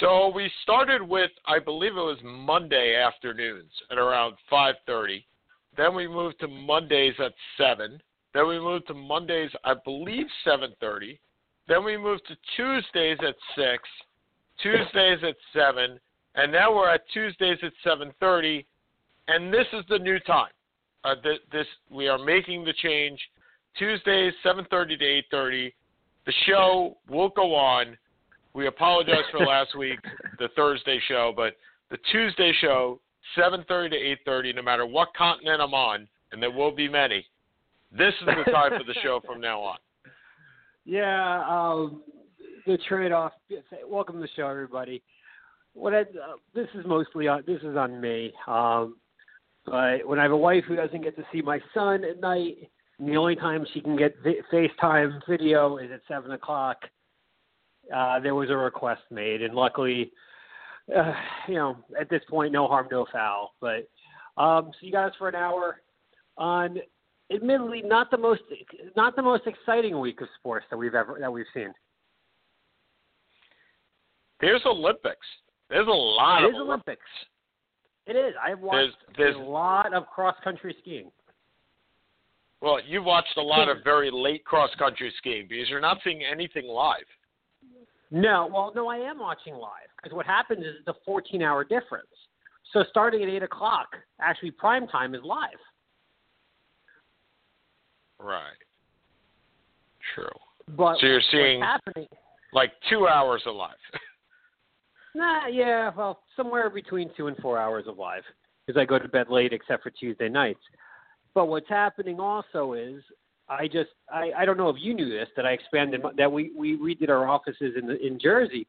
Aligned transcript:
So 0.00 0.30
we 0.32 0.50
started 0.62 1.02
with, 1.02 1.30
I 1.46 1.58
believe 1.58 1.92
it 1.92 2.00
was 2.00 2.18
Monday 2.22 2.94
afternoons 2.94 3.70
at 3.90 3.98
around 3.98 4.36
5:30. 4.50 5.24
Then 5.76 5.94
we 5.94 6.06
moved 6.06 6.38
to 6.40 6.48
Mondays 6.48 7.14
at 7.18 7.34
7. 7.56 8.00
Then 8.32 8.46
we 8.46 8.60
moved 8.60 8.86
to 8.88 8.94
Mondays, 8.94 9.50
I 9.64 9.74
believe 9.74 10.26
7:30. 10.44 11.18
Then 11.66 11.84
we 11.84 11.96
moved 11.96 12.26
to 12.28 12.36
Tuesdays 12.56 13.18
at 13.26 13.36
6, 13.56 13.88
Tuesdays 14.58 15.22
at 15.24 15.36
7, 15.52 15.98
and 16.34 16.52
now 16.52 16.74
we're 16.74 16.88
at 16.88 17.08
Tuesdays 17.08 17.58
at 17.62 17.72
7:30. 17.82 18.64
And 19.26 19.52
this 19.52 19.66
is 19.72 19.84
the 19.86 19.98
new 19.98 20.20
time. 20.20 20.52
Uh, 21.04 21.16
th- 21.16 21.42
this 21.50 21.66
we 21.90 22.08
are 22.08 22.18
making 22.18 22.64
the 22.64 22.72
change. 22.74 23.20
Tuesdays 23.74 24.34
7:30 24.42 24.96
to 24.96 25.04
8:30. 25.04 25.74
The 26.24 26.32
show 26.46 26.98
will 27.08 27.30
go 27.30 27.54
on. 27.54 27.98
We 28.58 28.66
apologize 28.66 29.22
for 29.30 29.46
last 29.46 29.78
week, 29.78 30.00
the 30.40 30.48
Thursday 30.56 30.98
show, 31.06 31.32
but 31.36 31.54
the 31.92 31.98
Tuesday 32.10 32.52
show, 32.60 33.00
7:30 33.36 33.90
to 33.90 33.96
8:30, 33.96 34.52
no 34.52 34.62
matter 34.62 34.84
what 34.84 35.14
continent 35.14 35.62
I'm 35.62 35.74
on, 35.74 36.08
and 36.32 36.42
there 36.42 36.50
will 36.50 36.72
be 36.72 36.88
many. 36.88 37.24
This 37.92 38.12
is 38.20 38.26
the 38.26 38.50
time 38.50 38.76
for 38.76 38.82
the 38.82 38.94
show 38.94 39.20
from 39.20 39.40
now 39.40 39.60
on. 39.60 39.78
Yeah, 40.84 41.44
um, 41.48 42.02
the 42.66 42.78
trade-off. 42.88 43.32
Welcome 43.86 44.16
to 44.16 44.22
the 44.22 44.28
show, 44.34 44.48
everybody. 44.48 45.04
What 45.74 45.94
I, 45.94 46.00
uh, 46.00 46.34
this 46.52 46.68
is 46.74 46.84
mostly 46.84 47.28
on 47.28 47.44
this 47.46 47.62
is 47.62 47.76
on 47.76 48.00
me. 48.00 48.32
Um, 48.48 48.96
but 49.66 50.04
when 50.04 50.18
I 50.18 50.24
have 50.24 50.32
a 50.32 50.36
wife 50.36 50.64
who 50.64 50.74
doesn't 50.74 51.02
get 51.02 51.14
to 51.14 51.24
see 51.30 51.42
my 51.42 51.60
son 51.72 52.02
at 52.02 52.18
night, 52.18 52.68
the 52.98 53.16
only 53.16 53.36
time 53.36 53.64
she 53.72 53.80
can 53.80 53.94
get 53.94 54.16
vi- 54.24 54.42
FaceTime 54.52 55.20
video 55.28 55.76
is 55.76 55.92
at 55.92 56.00
seven 56.08 56.32
o'clock, 56.32 56.78
uh, 57.94 58.20
there 58.20 58.34
was 58.34 58.50
a 58.50 58.56
request 58.56 59.02
made, 59.10 59.42
and 59.42 59.54
luckily, 59.54 60.12
uh, 60.96 61.12
you 61.46 61.54
know, 61.54 61.76
at 62.00 62.08
this 62.10 62.22
point, 62.28 62.52
no 62.52 62.66
harm, 62.66 62.88
no 62.90 63.06
foul. 63.12 63.54
But 63.60 63.88
um, 64.36 64.70
so 64.72 64.86
you 64.86 64.92
got 64.92 65.08
us 65.10 65.14
for 65.18 65.28
an 65.28 65.34
hour 65.34 65.80
on 66.36 66.78
admittedly 67.34 67.82
not 67.82 68.10
the 68.10 68.16
most 68.16 68.42
not 68.96 69.14
the 69.16 69.22
most 69.22 69.46
exciting 69.46 69.98
week 70.00 70.20
of 70.20 70.28
sports 70.38 70.64
that 70.70 70.76
we've 70.76 70.94
ever 70.94 71.16
that 71.20 71.32
we've 71.32 71.46
seen. 71.52 71.72
There's 74.40 74.62
Olympics. 74.66 75.26
There's 75.68 75.86
a 75.88 75.90
lot 75.90 76.42
It 76.44 76.48
of 76.48 76.54
is 76.54 76.60
Olympics. 76.60 77.02
It 78.06 78.16
is. 78.16 78.34
I've 78.42 78.60
watched 78.60 78.96
There's- 79.16 79.16
there's- 79.16 79.36
a 79.36 79.38
lot 79.38 79.92
of 79.92 80.06
cross 80.08 80.36
country 80.42 80.74
skiing. 80.80 81.12
Well, 82.60 82.80
you've 82.80 83.04
watched 83.04 83.36
a 83.36 83.42
lot 83.42 83.68
of 83.68 83.84
very 83.84 84.10
late 84.10 84.44
cross 84.44 84.74
country 84.76 85.10
skiing 85.18 85.46
because 85.46 85.68
you're 85.68 85.80
not 85.80 86.00
seeing 86.02 86.24
anything 86.24 86.66
live. 86.66 87.06
No, 88.10 88.48
well, 88.52 88.72
no, 88.74 88.88
I 88.88 88.96
am 88.96 89.18
watching 89.18 89.54
live 89.54 89.88
because 90.02 90.14
what 90.14 90.26
happens 90.26 90.60
is 90.60 90.74
it's 90.80 90.88
a 90.88 90.94
14 91.04 91.42
hour 91.42 91.62
difference. 91.64 92.06
So 92.72 92.84
starting 92.90 93.22
at 93.22 93.28
eight 93.28 93.42
o'clock, 93.42 93.88
actually 94.20 94.50
prime 94.50 94.86
time 94.86 95.14
is 95.14 95.20
live. 95.24 95.58
Right. 98.18 98.40
True. 100.14 100.28
But 100.76 100.98
So 101.00 101.06
you're 101.06 101.20
seeing 101.30 101.60
happening? 101.60 102.08
like 102.52 102.72
two 102.90 103.06
hours 103.06 103.42
of 103.46 103.54
live. 103.54 103.70
Nah, 105.14 105.48
yeah, 105.48 105.90
well, 105.96 106.20
somewhere 106.36 106.70
between 106.70 107.10
two 107.16 107.26
and 107.26 107.36
four 107.38 107.58
hours 107.58 107.86
of 107.88 107.98
live 107.98 108.22
because 108.64 108.78
I 108.78 108.84
go 108.84 108.98
to 109.00 109.08
bed 109.08 109.28
late 109.30 109.52
except 109.52 109.82
for 109.82 109.90
Tuesday 109.90 110.28
nights. 110.28 110.60
But 111.34 111.46
what's 111.46 111.68
happening 111.68 112.20
also 112.20 112.74
is 112.74 113.02
I 113.48 113.66
just 113.66 113.90
I, 114.12 114.30
I 114.36 114.44
don't 114.44 114.56
know 114.56 114.68
if 114.68 114.76
you 114.78 114.94
knew 114.94 115.08
this 115.08 115.28
that 115.36 115.46
I 115.46 115.52
expanded 115.52 116.02
that 116.16 116.30
we 116.30 116.52
we 116.56 116.76
redid 116.76 117.08
our 117.08 117.28
offices 117.28 117.74
in 117.78 117.86
the, 117.86 118.04
in 118.04 118.18
Jersey, 118.20 118.66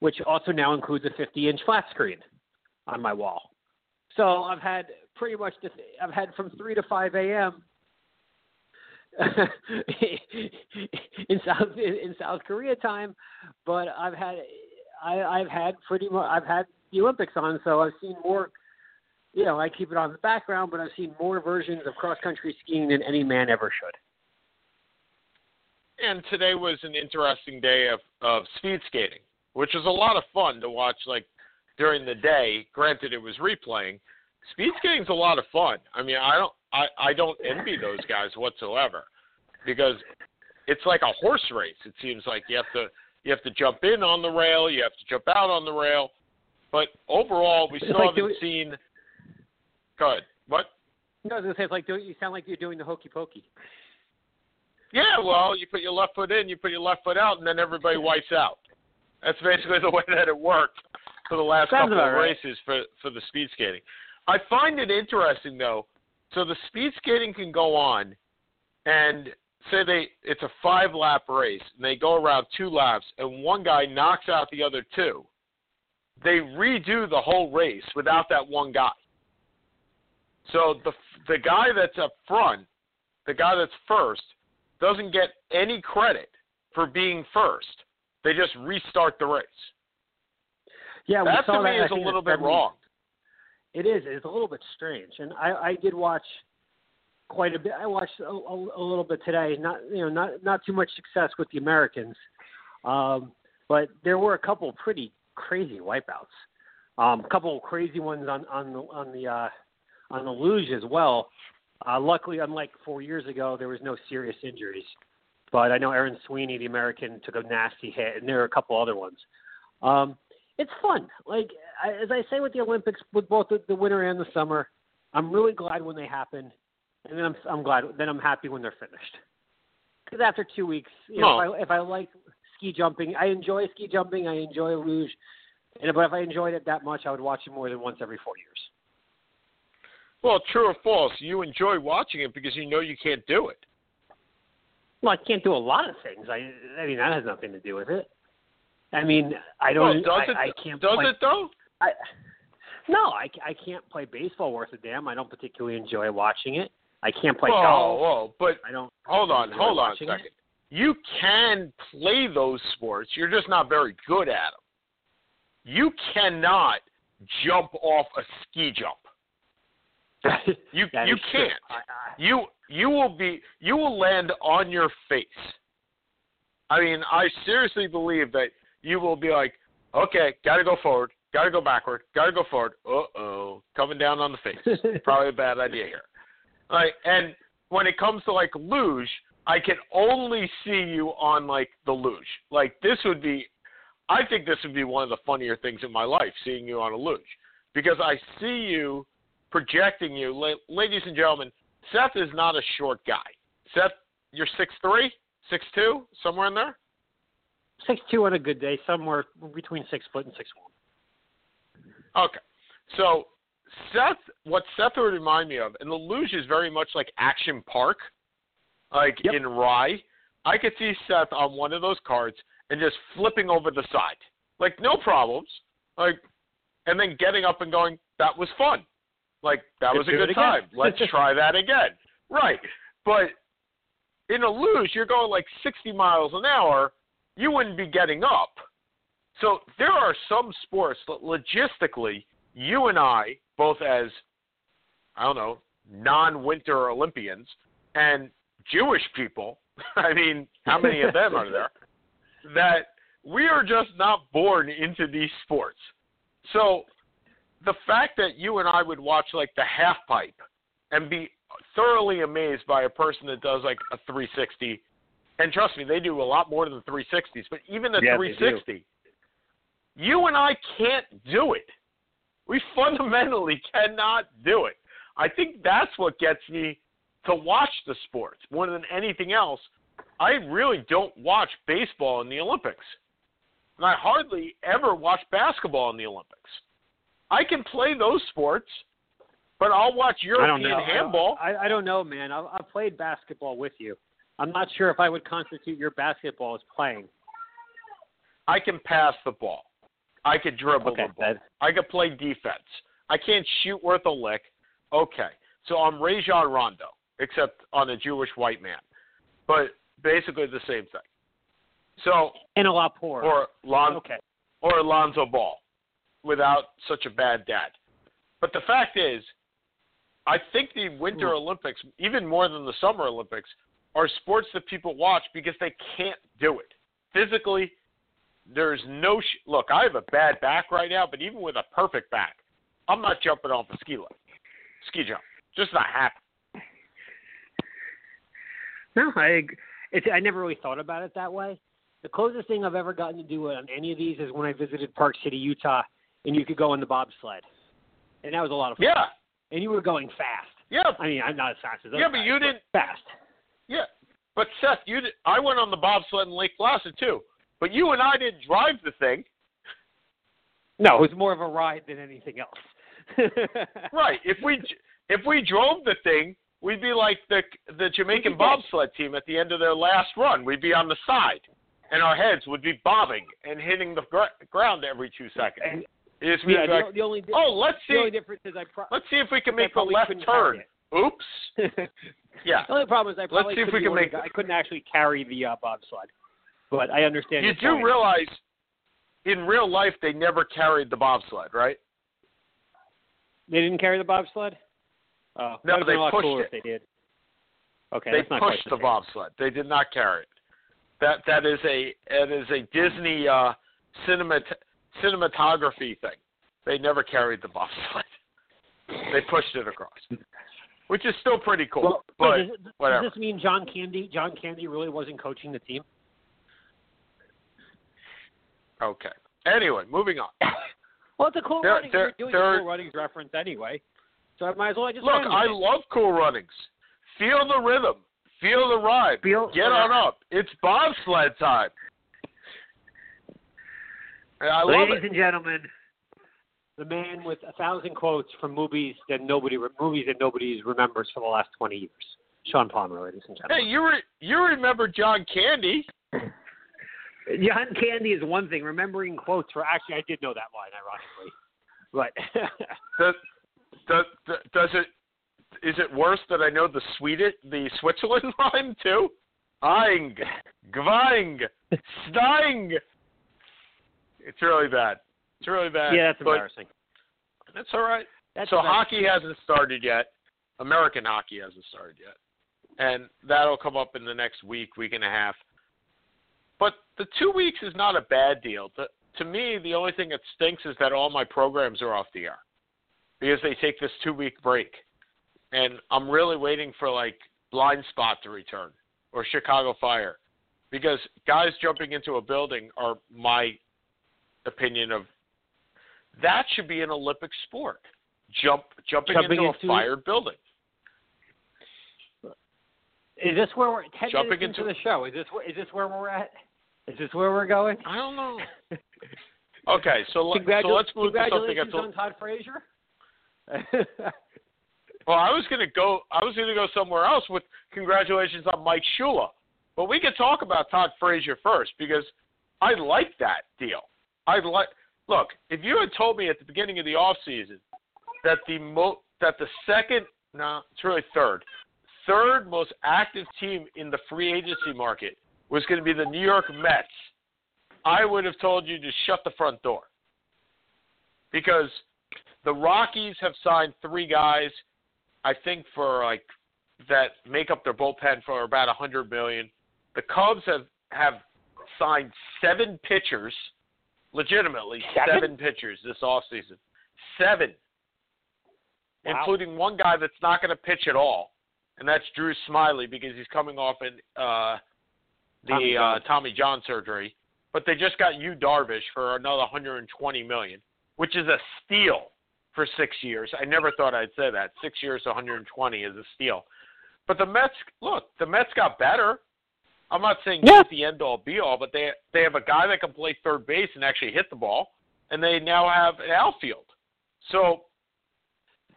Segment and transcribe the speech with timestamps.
[0.00, 2.18] which also now includes a 50 inch flat screen
[2.86, 3.50] on my wall.
[4.16, 5.70] So I've had pretty much the,
[6.02, 7.62] I've had from three to five a.m.
[11.28, 13.14] in South in South Korea time,
[13.64, 14.36] but I've had
[15.04, 18.50] I, I've had pretty much I've had the Olympics on, so I've seen more.
[19.34, 22.16] You know, I keep it on the background, but I've seen more versions of cross
[22.22, 23.94] country skiing than any man ever should.
[26.08, 29.18] and today was an interesting day of, of speed skating,
[29.54, 31.26] which was a lot of fun to watch like
[31.78, 32.66] during the day.
[32.72, 33.98] Granted it was replaying.
[34.52, 35.78] Speed skating's a lot of fun.
[35.94, 39.04] I mean I don't I, I don't envy those guys whatsoever
[39.64, 39.96] because
[40.66, 41.76] it's like a horse race.
[41.84, 42.86] It seems like you have to
[43.22, 45.72] you have to jump in on the rail, you have to jump out on the
[45.72, 46.10] rail.
[46.72, 48.76] But overall we still like haven't doing- seen
[49.98, 50.22] Good.
[50.48, 50.66] What?
[51.24, 53.08] No, I was gonna say it's like doing, you sound like you're doing the hokey
[53.08, 53.44] pokey.
[54.92, 57.46] Yeah, well, you put your left foot in, you put your left foot out, and
[57.46, 58.58] then everybody wipes out.
[59.22, 60.78] That's basically the way that it worked
[61.28, 62.36] for the last Sounds couple of right.
[62.44, 63.80] races for for the speed skating.
[64.28, 65.86] I find it interesting though.
[66.34, 68.14] So the speed skating can go on,
[68.86, 69.28] and
[69.70, 73.62] say they it's a five lap race, and they go around two laps, and one
[73.62, 75.24] guy knocks out the other two.
[76.22, 78.90] They redo the whole race without that one guy.
[80.52, 80.92] So the
[81.28, 82.66] the guy that's up front,
[83.26, 84.22] the guy that's first,
[84.80, 86.28] doesn't get any credit
[86.74, 87.84] for being first.
[88.24, 89.44] They just restart the race.
[91.06, 92.72] Yeah, we that to me that, is a little bit 70 wrong.
[93.74, 94.02] It is.
[94.06, 96.22] It's a little bit strange, and I, I did watch
[97.28, 97.72] quite a bit.
[97.78, 99.56] I watched a, a, a little bit today.
[99.58, 102.14] Not you know not not too much success with the Americans,
[102.84, 103.32] um,
[103.68, 106.32] but there were a couple pretty crazy wipeouts.
[106.96, 109.48] Um, a couple crazy ones on on the on the uh,
[110.18, 111.28] on the luge as well.
[111.86, 114.84] Uh, luckily, unlike four years ago, there was no serious injuries.
[115.52, 118.48] But I know Aaron Sweeney, the American, took a nasty hit, and there are a
[118.48, 119.18] couple other ones.
[119.82, 120.16] Um,
[120.58, 121.08] it's fun.
[121.26, 121.48] Like
[121.82, 124.68] I, as I say with the Olympics, with both the, the winter and the summer,
[125.12, 126.50] I'm really glad when they happen,
[127.08, 129.16] and then I'm I'm glad then I'm happy when they're finished.
[130.04, 131.54] Because after two weeks, you know, No.
[131.54, 132.08] if I, if I like
[132.56, 135.10] ski jumping, I enjoy ski jumping, I enjoy luge,
[135.82, 137.98] and but if I enjoyed it that much, I would watch it more than once
[138.00, 138.60] every four years.
[140.24, 143.58] Well, true or false, you enjoy watching it because you know you can't do it.
[145.02, 146.28] Well, I can't do a lot of things.
[146.30, 146.50] I
[146.80, 148.10] I mean that has nothing to do with it.
[148.94, 150.02] I mean I don't.
[150.02, 150.36] well, does I, it?
[150.36, 150.80] I can't.
[150.80, 151.50] does play, it though?
[151.82, 151.90] I,
[152.88, 155.06] No, I, I can't play baseball worth a damn.
[155.08, 156.72] I don't particularly enjoy watching it.
[157.02, 158.00] I can't play whoa, golf.
[158.00, 158.90] whoa, but I don't.
[159.04, 160.14] hold on, hold on a second.
[160.14, 160.32] it.
[160.70, 163.10] You can play those sports.
[163.14, 164.60] You're just not very good at them.
[165.64, 166.80] You cannot
[167.44, 168.96] jump off a ski jump.
[170.72, 171.52] You That you can't.
[171.70, 175.26] I, I, You you will be you will land on your face.
[176.70, 178.48] I mean, I seriously believe that
[178.82, 179.54] you will be like,
[179.94, 182.72] okay, got to go forward, got to go backward, got to go forward.
[182.86, 184.78] Uh oh, coming down on the face.
[185.04, 186.02] Probably a bad idea here.
[186.70, 187.34] Like, and
[187.68, 189.08] when it comes to like luge,
[189.46, 192.24] I can only see you on like the luge.
[192.50, 193.46] Like this would be,
[194.08, 196.80] I think this would be one of the funnier things in my life, seeing you
[196.80, 197.20] on a luge,
[197.74, 199.06] because I see you
[199.54, 200.34] projecting you.
[200.68, 201.52] Ladies and gentlemen,
[201.92, 203.22] Seth is not a short guy.
[203.72, 203.92] Seth,
[204.32, 205.12] you're six three,
[205.48, 206.76] six two, somewhere in there.
[207.86, 212.24] six two on a good day, somewhere between six foot and six one.
[212.24, 212.40] Okay.
[212.96, 213.28] So
[213.92, 217.62] Seth, what Seth would remind me of, and the luge is very much like Action
[217.62, 217.98] Park,
[218.92, 219.34] like Yep.
[219.34, 220.02] in Rye.
[220.44, 222.40] I could see Seth on one of those carts
[222.70, 224.18] and just flipping over the side,
[224.58, 225.48] like no problems,
[225.96, 226.16] like,
[226.86, 228.84] and then getting up and going, "That was fun."
[229.44, 230.62] Like that Let's was a good time.
[230.74, 231.90] Let's try that again.
[232.30, 232.58] Right.
[233.04, 233.28] But
[234.30, 236.92] in a luge, you're going like 60 miles an hour.
[237.36, 238.54] You wouldn't be getting up.
[239.40, 242.24] So there are some sports that logistically,
[242.54, 244.06] you and I, both as,
[245.16, 245.58] I don't know,
[245.92, 247.46] non winter Olympians
[247.94, 248.30] and
[248.72, 249.58] Jewish people,
[249.96, 251.70] I mean, how many of them are there?
[252.54, 252.88] That
[253.24, 255.78] we are just not born into these sports.
[256.52, 256.82] So
[257.64, 260.34] the fact that you and I would watch like the half pipe
[260.90, 261.30] and be
[261.74, 264.80] thoroughly amazed by a person that does like a 360,
[265.38, 268.84] and trust me, they do a lot more than 360s, but even the Yeah, 360,
[269.96, 271.66] you and I can't do it.
[272.46, 274.76] We fundamentally cannot do it.
[275.16, 276.78] I think that's what gets me
[277.26, 279.60] to watch the sport more than anything else.
[280.20, 282.84] I really don't watch baseball in the Olympics.
[283.78, 286.50] And I hardly ever watch basketball in the Olympics.
[287.30, 288.68] I can play those sports,
[289.58, 290.84] but I'll watch I European know.
[290.84, 291.38] handball.
[291.40, 292.30] I, I don't know, man.
[292.32, 293.96] I, I've played basketball with you.
[294.38, 297.06] I'm not sure if I would constitute your basketball as playing.
[298.46, 299.62] I can pass the ball.
[300.24, 301.34] I could dribble Okay, the ball.
[301.34, 302.64] that- I could play defense.
[303.08, 304.42] I can't shoot worth a lick.
[304.92, 305.28] Okay,
[305.66, 306.86] so I'm Rajon Rondo,
[307.18, 308.78] except on a Jewish white man,
[309.46, 309.70] but
[310.02, 311.00] basically the same thing.
[312.04, 313.24] So And a lot poorer.
[313.24, 314.16] or Lon okay.
[314.62, 315.58] or Alonzo Ball,
[316.24, 317.70] without such a bad dad.
[318.40, 319.22] But the fact is,
[320.26, 321.34] I think the Winter Hmm.
[321.34, 323.48] Olympics, even more than the Summer Olympics,
[323.94, 326.74] are sports that people watch because they can't do it
[327.12, 327.70] physically.
[328.46, 329.70] There's no sh- look.
[329.70, 332.36] I have a bad back right now, but even with a perfect back,
[332.88, 334.12] I'm not jumping off a ski lift,
[334.88, 335.22] ski jump.
[335.56, 336.20] Just not happening.
[338.96, 339.46] No, I
[339.92, 341.58] it's I never really thought about it that way.
[342.02, 344.52] The closest thing I've ever gotten to do on any of these is when I
[344.52, 345.82] visited Park City, Utah,
[346.24, 347.42] and you could go on the bobsled,
[348.22, 348.86] and that was a lot of fun.
[348.86, 349.04] Yeah,
[349.50, 350.48] And you were going fast.
[350.70, 352.08] yeah, I mean, I'm not as fast as those yeah.
[352.08, 352.58] But guys, you didn't.
[352.72, 353.02] fast.
[353.68, 353.84] Yeah,
[354.36, 357.20] but Seth, you did, I went on the bobsled in Lake Placid too.
[357.60, 359.24] But you and I didn't drive the thing.
[360.78, 362.50] No, it was more of a ride than anything else.
[363.92, 364.18] Right.
[364.24, 364.60] If we
[365.08, 367.42] if we drove the thing, we'd be like the
[367.78, 370.44] the Jamaican bobsled team at the end of their last run.
[370.44, 371.40] We'd be on the side,
[371.92, 375.64] and our heads would be bobbing and hitting the gr- ground every two seconds.
[375.70, 375.84] And,
[376.24, 378.64] It yeah, means the, like, the only oh, let's the only see, difference is I
[378.72, 380.62] pro- let's see if we can make the left turn.
[380.96, 381.24] Oops.
[382.44, 382.64] Yeah.
[382.66, 384.84] The only problem is I probably see if we can make- the I couldn't actually
[384.90, 386.08] carry the uh, bobsled,
[386.70, 387.46] but I understand.
[387.46, 387.84] You do point.
[387.84, 388.26] realize,
[389.24, 391.78] in real life, they never carried the bobsled, right?
[393.48, 394.56] They didn't carry the bobsled.
[395.36, 396.62] Oh, No, that would've been they pushed it.
[396.64, 396.82] they did.
[397.94, 398.82] Okay, they that's not quite pushed the same.
[398.82, 399.32] bobsled.
[399.38, 400.28] They did not carry it.
[401.00, 403.52] That that is a that is a Disney uh,
[404.06, 404.42] cinemat
[405.02, 406.18] cinematography thing.
[406.66, 408.04] They never carried the bobsled.
[409.12, 409.88] They pushed it across,
[410.88, 411.82] which is still pretty cool.
[411.82, 412.46] Well, but does,
[412.76, 413.02] whatever.
[413.04, 414.10] does this mean John Candy?
[414.12, 415.82] John Candy really wasn't coaching the team?
[418.82, 419.08] okay.
[419.46, 420.28] Anyway, moving on.
[421.16, 421.90] Well, it's a cool There- running.
[421.92, 423.80] there- You're doing there- a cool runnings reference anyway,
[424.36, 426.50] so I might as well just Look, I love cool runnings.
[427.20, 427.94] Feel the rhythm.
[428.40, 429.22] Feel the ride.
[429.22, 430.18] Feel- Get on up.
[430.32, 431.70] It's bobsled time.
[434.40, 435.60] And I love Ladies and gentlemen,
[436.76, 441.20] the man with a thousand quotes from movies that nobody movies that nobody remembers for
[441.20, 441.90] the last twenty years.
[442.46, 443.64] Sean Palmer, ladies and gentlemen.
[443.64, 445.86] Hey, you re- you remember John Candy?
[446.12, 448.62] John Candy is one thing.
[448.62, 451.32] Remembering quotes for actually, I did know that line, ironically.
[451.92, 452.12] But
[452.98, 453.14] does,
[453.88, 454.86] does does it
[455.66, 459.08] is it worse that I know the Swedish the Switzerland line too?
[459.62, 460.14] Eing,
[460.74, 461.40] Gvang,
[462.10, 462.72] Steing.
[464.24, 464.98] It's really bad.
[465.40, 465.94] It's really bad.
[465.94, 466.66] yeah, that's embarrassing.
[467.54, 468.06] That's all right.
[468.34, 470.06] That's so hockey hasn't started yet.
[470.58, 472.16] American hockey hasn't started yet,
[472.78, 475.34] and that'll come up in the next week, week and a half.
[476.58, 478.70] But the two weeks is not a bad deal.
[478.76, 478.86] The,
[479.18, 482.24] to me, the only thing that stinks is that all my programs are off the
[482.24, 482.38] air
[483.20, 484.72] because they take this two week break,
[485.52, 487.18] and I'm really waiting for like
[487.52, 488.70] Blindspot to return
[489.12, 490.16] or Chicago Fire,
[490.70, 493.52] because guys jumping into a building are my
[494.46, 495.02] opinion of
[496.22, 497.80] that should be an Olympic sport.
[498.42, 500.34] Jump jumping, Jumping into, into- a fired building.
[503.16, 505.04] Is this where we're ten Jumping minutes into into- the show?
[505.04, 506.30] Is this where, is this where we're at?
[506.88, 507.76] Is this where we're going?
[507.86, 508.38] I don't know.
[509.66, 512.62] Okay, so let, so let's move to something congratulations on Todd Frazier.
[515.06, 516.00] Well, I was going to go.
[516.10, 519.28] I was going to go somewhere else with congratulations on Mike Shula,
[519.76, 522.04] but we could talk about Todd Frazier first because
[522.62, 523.82] I like that deal.
[524.26, 524.68] I like.
[525.08, 527.58] Look, if you had told me at the beginning of the off season
[528.22, 531.44] that the mo that the second, no, it's really third,
[532.06, 535.16] third most active team in the free agency market
[535.50, 536.88] was going to be the New York Mets,
[537.84, 539.82] I would have told you to shut the front door
[541.32, 541.68] because
[542.44, 544.50] the Rockies have signed three guys
[545.24, 546.22] I think for like
[546.88, 549.50] that make up their bullpen for about a hundred million.
[549.94, 551.14] The Cubs have have
[551.78, 553.34] signed seven pitchers,
[554.14, 555.20] legitimately Seven?
[555.20, 556.56] seven, pitchers this offseason.
[557.18, 557.52] Seven.
[559.04, 559.18] Wow.
[559.18, 561.32] Including one guy that's not going to pitch at all,
[561.78, 564.56] and that's Drew Smyly because he's coming off in uh,
[565.46, 565.96] Tommy the John.
[565.96, 567.14] uh, Tommy John surgery.
[567.52, 570.60] But they just got Yu Darvish for another 120 million,
[570.96, 572.06] which is a steal
[572.52, 573.30] for six years.
[573.40, 574.52] I never thought I'd say that.
[574.62, 576.44] Six years, 120 is a steal.
[577.06, 579.20] But the Mets, look, the Mets got better.
[579.90, 580.60] I'm not saying Yeah.
[580.60, 583.16] it's the end all be all, but they they have a guy that can play
[583.22, 584.74] third base and actually hit the ball,
[585.10, 586.64] and they now have an outfield.
[587.30, 587.64] So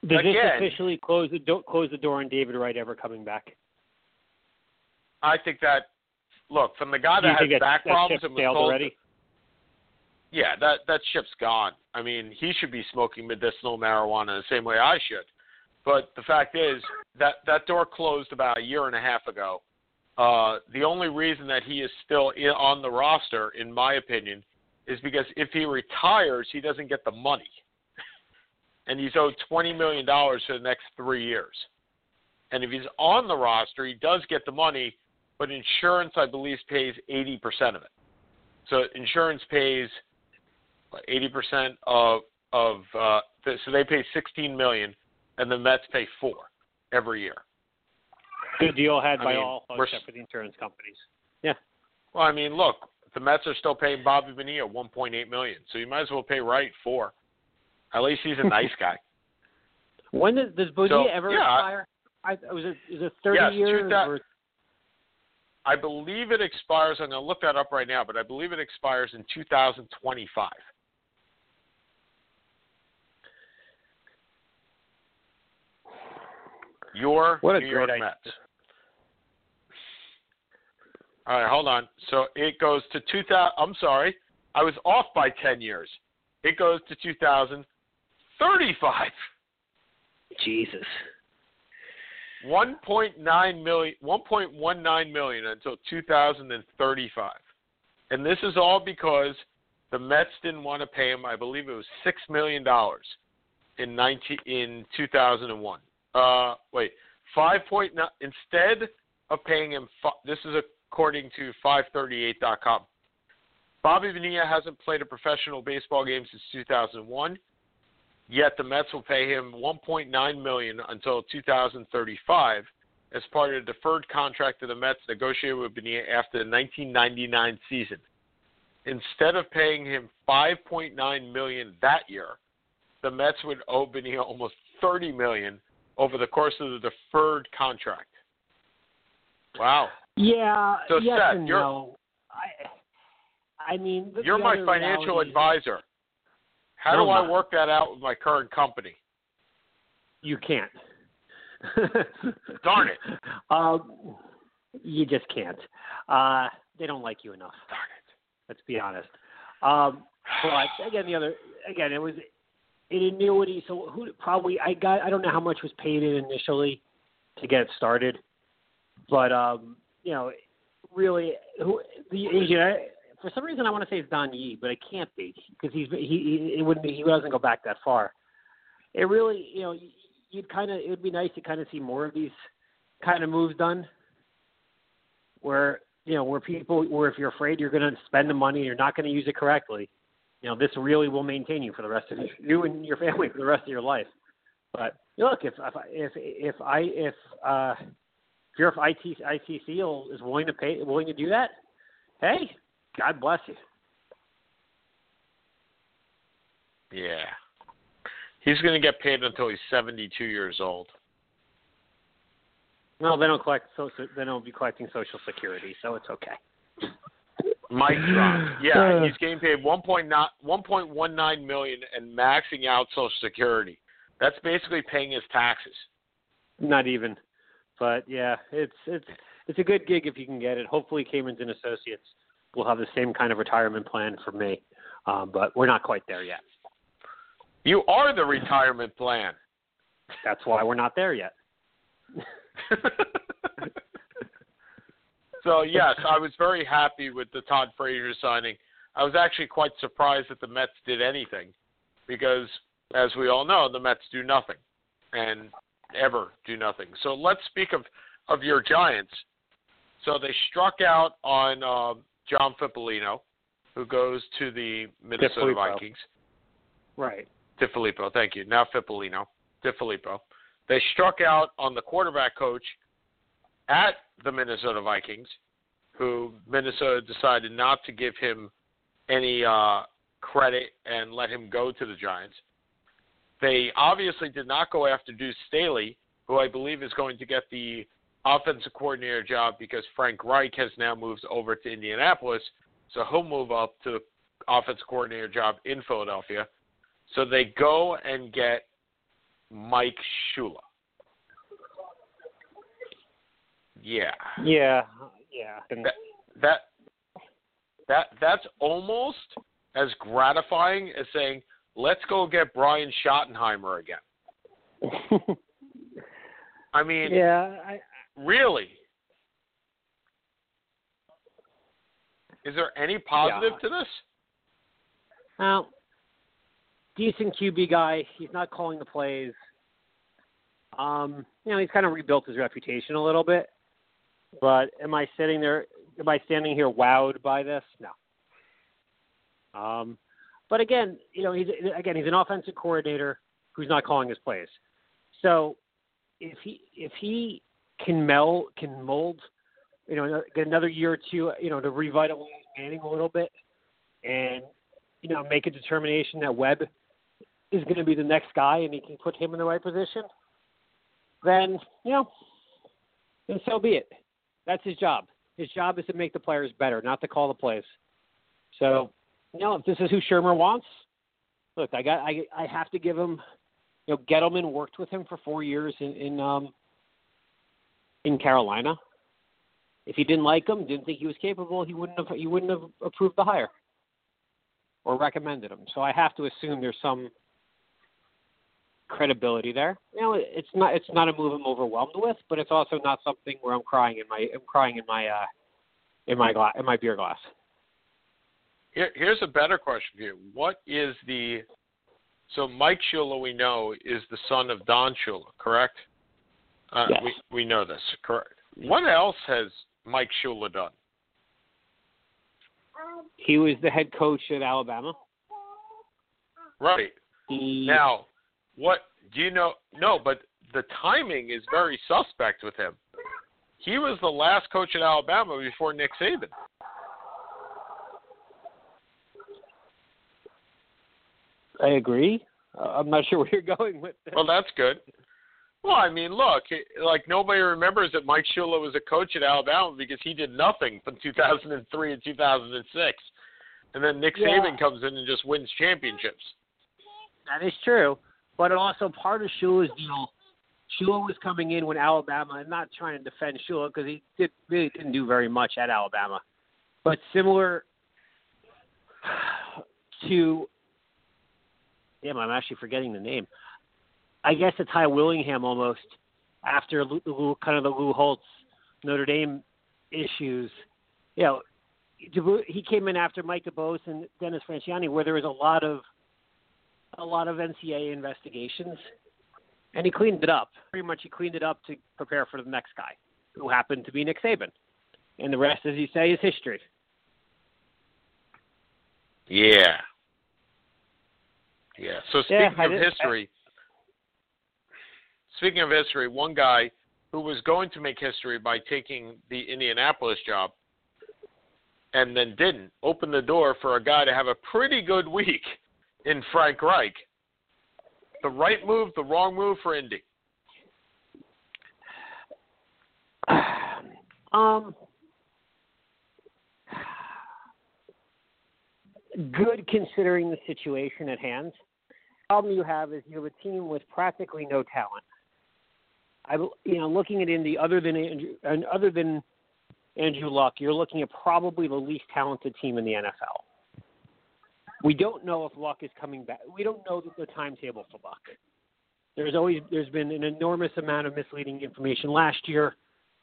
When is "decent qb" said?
326.95-327.69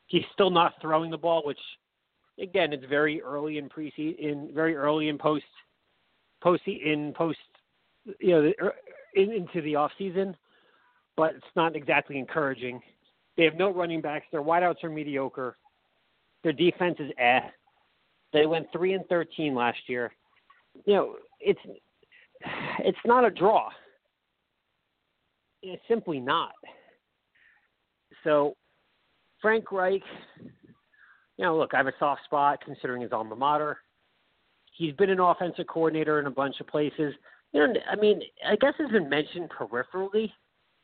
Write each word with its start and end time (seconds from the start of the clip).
he's 0.06 0.24
still 0.32 0.50
not 0.50 0.74
throwing 0.80 1.10
the 1.10 1.18
ball, 1.18 1.42
which 1.44 1.58
again, 2.40 2.72
it's 2.72 2.84
very 2.86 3.22
early 3.22 3.58
in 3.58 3.68
pre 3.68 3.92
in 4.18 4.50
very 4.54 4.74
early 4.74 5.08
in 5.08 5.18
post 5.18 5.44
post 6.42 6.62
in 6.66 7.12
post 7.16 7.38
you 8.18 8.30
know 8.30 8.52
in, 9.14 9.32
into 9.32 9.62
the 9.62 9.76
off 9.76 9.92
season, 9.98 10.36
but 11.16 11.34
it's 11.34 11.44
not 11.56 11.76
exactly 11.76 12.18
encouraging. 12.18 12.80
They 13.36 13.44
have 13.44 13.56
no 13.56 13.72
running 13.72 14.00
backs. 14.00 14.26
Their 14.30 14.42
wideouts 14.42 14.82
are 14.84 14.90
mediocre. 14.90 15.56
Their 16.42 16.52
defense 16.52 16.96
is 16.98 17.10
eh. 17.18 17.40
They 18.32 18.46
went 18.46 18.66
three 18.72 18.94
and 18.94 19.06
thirteen 19.06 19.54
last 19.54 19.78
year. 19.86 20.12
You 20.84 20.94
know, 20.94 21.14
it's 21.40 21.60
it's 22.80 22.98
not 23.04 23.24
a 23.24 23.30
draw. 23.30 23.70
It's 25.62 25.82
simply 25.88 26.20
not. 26.20 26.52
So, 28.22 28.54
Frank 29.40 29.72
Reich, 29.72 30.02
you 31.36 31.44
know, 31.44 31.56
look, 31.56 31.74
I 31.74 31.78
have 31.78 31.86
a 31.86 31.92
soft 31.98 32.24
spot 32.24 32.60
considering 32.64 33.02
his 33.02 33.12
alma 33.12 33.36
mater. 33.36 33.78
He's 34.76 34.94
been 34.94 35.10
an 35.10 35.20
offensive 35.20 35.66
coordinator 35.66 36.20
in 36.20 36.26
a 36.26 36.30
bunch 36.30 36.56
of 36.60 36.66
places. 36.66 37.14
You 37.54 37.68
know, 37.68 37.74
I 37.88 37.94
mean, 37.94 38.20
I 38.46 38.56
guess 38.56 38.74
has 38.78 38.90
been 38.90 39.08
mentioned 39.08 39.48
peripherally 39.48 40.30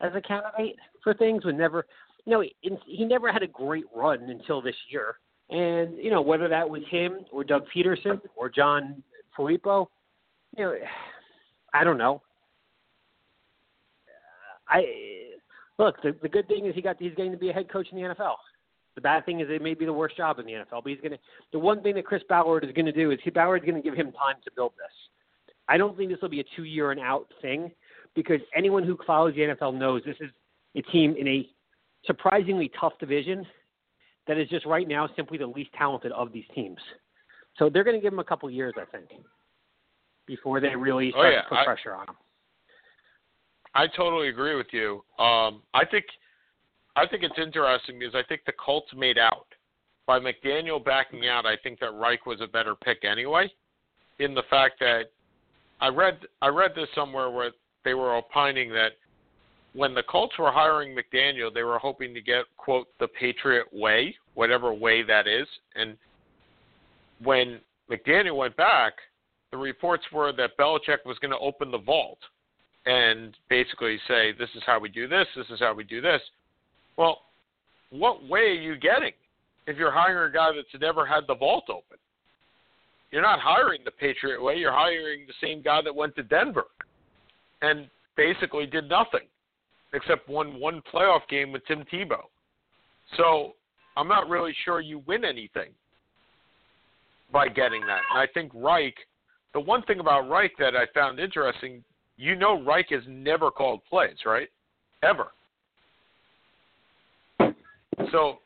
as 0.01 0.13
a 0.15 0.21
candidate 0.21 0.77
for 1.03 1.13
things, 1.15 1.43
but 1.45 1.57
never, 1.57 1.85
you 2.25 2.33
know, 2.33 2.41
he, 2.41 2.79
he 2.87 3.05
never 3.05 3.33
had 3.33 3.43
a 3.43 3.49
great 3.49 3.85
run 3.95 4.23
until 4.31 4.63
this 4.63 4.77
year. 4.89 5.17
And 5.51 5.99
you 5.99 6.11
know, 6.11 6.23
whether 6.23 6.49
that 6.49 6.71
was 6.71 6.83
him 6.89 7.19
or 7.33 7.43
Doug 7.43 7.65
Pederson 7.75 8.21
or 8.37 8.49
John 8.49 9.03
Filippo, 9.35 9.91
you 10.57 10.65
know, 10.65 10.75
I 11.75 11.83
don't 11.83 11.99
know. 11.99 12.23
I 14.69 14.85
look. 15.77 16.01
The, 16.05 16.15
the 16.23 16.29
good 16.29 16.47
thing 16.47 16.67
is 16.67 16.75
he 16.77 16.83
got 16.83 16.97
he's 17.01 17.15
getting 17.17 17.33
to 17.33 17.39
be 17.39 17.51
a 17.51 17.53
head 17.53 17.69
coach 17.69 17.89
in 17.91 18.01
the 18.01 18.15
NFL. 18.15 18.35
The 18.95 19.01
bad 19.01 19.27
thing 19.27 19.41
is 19.41 19.49
it 19.51 19.61
may 19.61 19.75
be 19.75 19.87
the 19.87 19.93
worst 19.93 20.17
job 20.17 20.39
in 20.39 20.47
the 20.47 20.53
NFL, 20.53 20.85
but 20.85 20.87
he's 20.87 21.01
going 21.01 21.13
to. 21.13 21.19
The 21.53 21.59
one 21.59 21.83
thing 21.83 21.97
that 21.97 22.07
Chris 22.07 22.23
Ballard 22.29 22.65
is 22.65 22.71
going 22.71 22.87
to 22.87 22.93
do 22.93 23.11
is 23.11 23.19
he 23.25 23.31
Ballard 23.31 23.65
is 23.65 23.69
going 23.69 23.83
to 23.83 23.89
give 23.89 23.99
him 23.99 24.13
time 24.13 24.37
to 24.45 24.51
build 24.55 24.73
this. 24.79 25.10
I 25.71 25.79
don't 25.79 25.97
think 25.97 26.11
this 26.11 26.21
will 26.21 26.29
be 26.29 26.41
a 26.41 26.45
two-year 26.57 26.91
and 26.91 27.01
out 27.01 27.29
thing 27.41 27.71
because 28.17 28.41
anyone 28.57 28.83
who 28.83 28.99
follows 29.07 29.35
the 29.37 29.43
NFL 29.43 29.79
knows 29.79 30.03
this 30.05 30.17
is 30.21 30.31
a 30.77 30.83
team 30.83 31.15
in 31.17 31.29
a 31.29 31.49
surprisingly 32.05 32.71
tough 32.79 32.95
division 32.99 33.47
that 34.27 34.37
is 34.37 34.49
just 34.49 34.67
right 34.67 34.89
now 34.89 35.09
simply 35.15 35.39
the 35.39 35.47
least 35.47 35.71
talented 35.79 36.11
of 36.13 36.33
these 36.33 36.45
teams. 36.55 36.79
So 37.57 37.71
they're 37.71 37.85
going 37.85 37.97
to 37.97 38.03
give 38.03 38.13
him 38.13 38.19
a 38.19 38.25
couple 38.25 38.51
years, 38.51 38.75
I 38.77 38.85
think, 38.85 39.11
before 40.27 40.61
they 40.61 40.75
really 40.75 41.13
oh, 41.15 41.21
start 41.21 41.27
oh, 41.27 41.31
yeah. 41.31 41.43
to 41.43 41.49
put 41.49 41.59
I, 41.59 41.65
pressure 41.65 41.95
on 41.95 42.09
him. 42.09 42.17
I 43.75 43.87
totally 43.97 44.29
agree 44.29 44.57
with 44.57 44.69
you. 44.73 45.05
Um, 45.23 45.63
I 45.73 45.85
think 45.89 46.05
I 46.97 47.07
think 47.07 47.23
it's 47.23 47.39
interesting 47.39 48.01
because 48.01 48.17
I 48.17 48.25
think 48.29 48.41
the 48.45 48.53
Colts 48.53 48.91
made 48.97 49.19
out 49.19 49.47
by 50.07 50.19
McDaniel 50.19 50.85
backing 50.85 51.29
out. 51.29 51.47
I 51.47 51.57
think 51.63 51.79
that 51.79 51.95
Reich 51.95 52.27
was 52.27 52.41
a 52.41 52.49
better 52.49 52.75
pick 52.75 53.05
anyway. 53.05 53.49
In 54.19 54.35
the 54.35 54.43
fact 54.51 54.75
that 54.81 55.13
I 55.81 55.89
read 55.89 56.19
I 56.43 56.49
read 56.49 56.73
this 56.75 56.89
somewhere 56.95 57.31
where 57.31 57.53
they 57.85 57.95
were 57.95 58.15
opining 58.15 58.71
that 58.71 58.93
when 59.73 59.95
the 59.95 60.03
Colts 60.03 60.39
were 60.39 60.51
hiring 60.51 60.97
McDaniel, 60.97 61.53
they 61.53 61.63
were 61.63 61.79
hoping 61.79 62.13
to 62.15 62.21
get 62.21 62.45
quote 62.57 62.89
the 62.99 63.09
Patriot 63.09 63.67
way, 63.73 64.15
whatever 64.35 64.73
way 64.75 65.03
that 65.03 65.27
is. 65.27 65.47
And 65.77 65.97
when 67.23 67.61
McDaniel 67.91 68.37
went 68.37 68.57
back, 68.57 68.95
the 69.51 69.57
reports 69.57 70.05
were 70.13 70.33
that 70.33 70.57
Belichick 70.59 71.05
was 71.07 71.19
going 71.21 71.31
to 71.31 71.39
open 71.39 71.71
the 71.71 71.79
vault 71.79 72.19
and 72.87 73.37
basically 73.49 73.99
say, 74.09 74.33
"This 74.33 74.51
is 74.55 74.63
how 74.67 74.79
we 74.79 74.89
do 74.89 75.09
this. 75.09 75.27
This 75.37 75.49
is 75.51 75.61
how 75.61 75.75
we 75.75 75.85
do 75.85 76.01
this." 76.01 76.21
Well, 76.97 77.23
what 77.91 78.25
way 78.25 78.41
are 78.41 78.63
you 78.63 78.77
getting 78.77 79.13
if 79.67 79.77
you're 79.77 79.91
hiring 79.91 80.31
a 80.31 80.33
guy 80.33 80.53
that's 80.53 80.81
never 80.81 81.07
had 81.07 81.27
the 81.27 81.35
vault 81.35 81.65
open? 81.69 81.99
You're 83.11 83.23
not 83.23 83.41
hiring 83.41 83.81
the 83.85 83.91
Patriot 83.91 84.43
way. 84.43 84.57
You're 84.57 84.73
hiring 84.73 85.27
the 85.27 85.35
same 85.47 85.63
guy 85.63 85.83
that 85.83 85.95
went 85.95 86.15
to 86.17 86.23
Denver 86.23 86.67
and 87.63 87.89
basically 88.17 88.67
did 88.67 88.89
nothing 88.89 89.27
except 89.93 90.29
won 90.29 90.61
one 90.61 90.83
playoff 90.93 91.27
game 91.29 91.51
with 91.53 91.67
Tim 91.67 91.85
Tebow. 91.93 92.23
So 93.17 93.55
I'm 93.97 94.09
not 94.09 94.29
really 94.29 94.55
sure 94.65 94.81
you 94.81 95.03
win 95.07 95.25
anything 95.25 95.71
by 97.33 97.49
getting 97.49 97.81
that. 97.83 98.03
And 98.11 98.21
I 98.21 98.27
think 98.33 98.53
Reich, 98.55 98.95
the 99.53 99.61
one 99.61 99.83
thing 99.83 100.01
about 100.01 100.29
Reich 100.29 100.53
that 100.59 100.77
I 100.77 100.87
found 100.95 101.19
interesting, 101.19 101.83
you 102.17 102.37
know, 102.37 102.63
Reich 102.63 102.87
has 102.91 103.03
never 103.09 103.51
called 103.51 103.81
plays, 103.89 104.17
right? 104.25 104.49
Ever. 105.03 105.33
So 108.13 108.39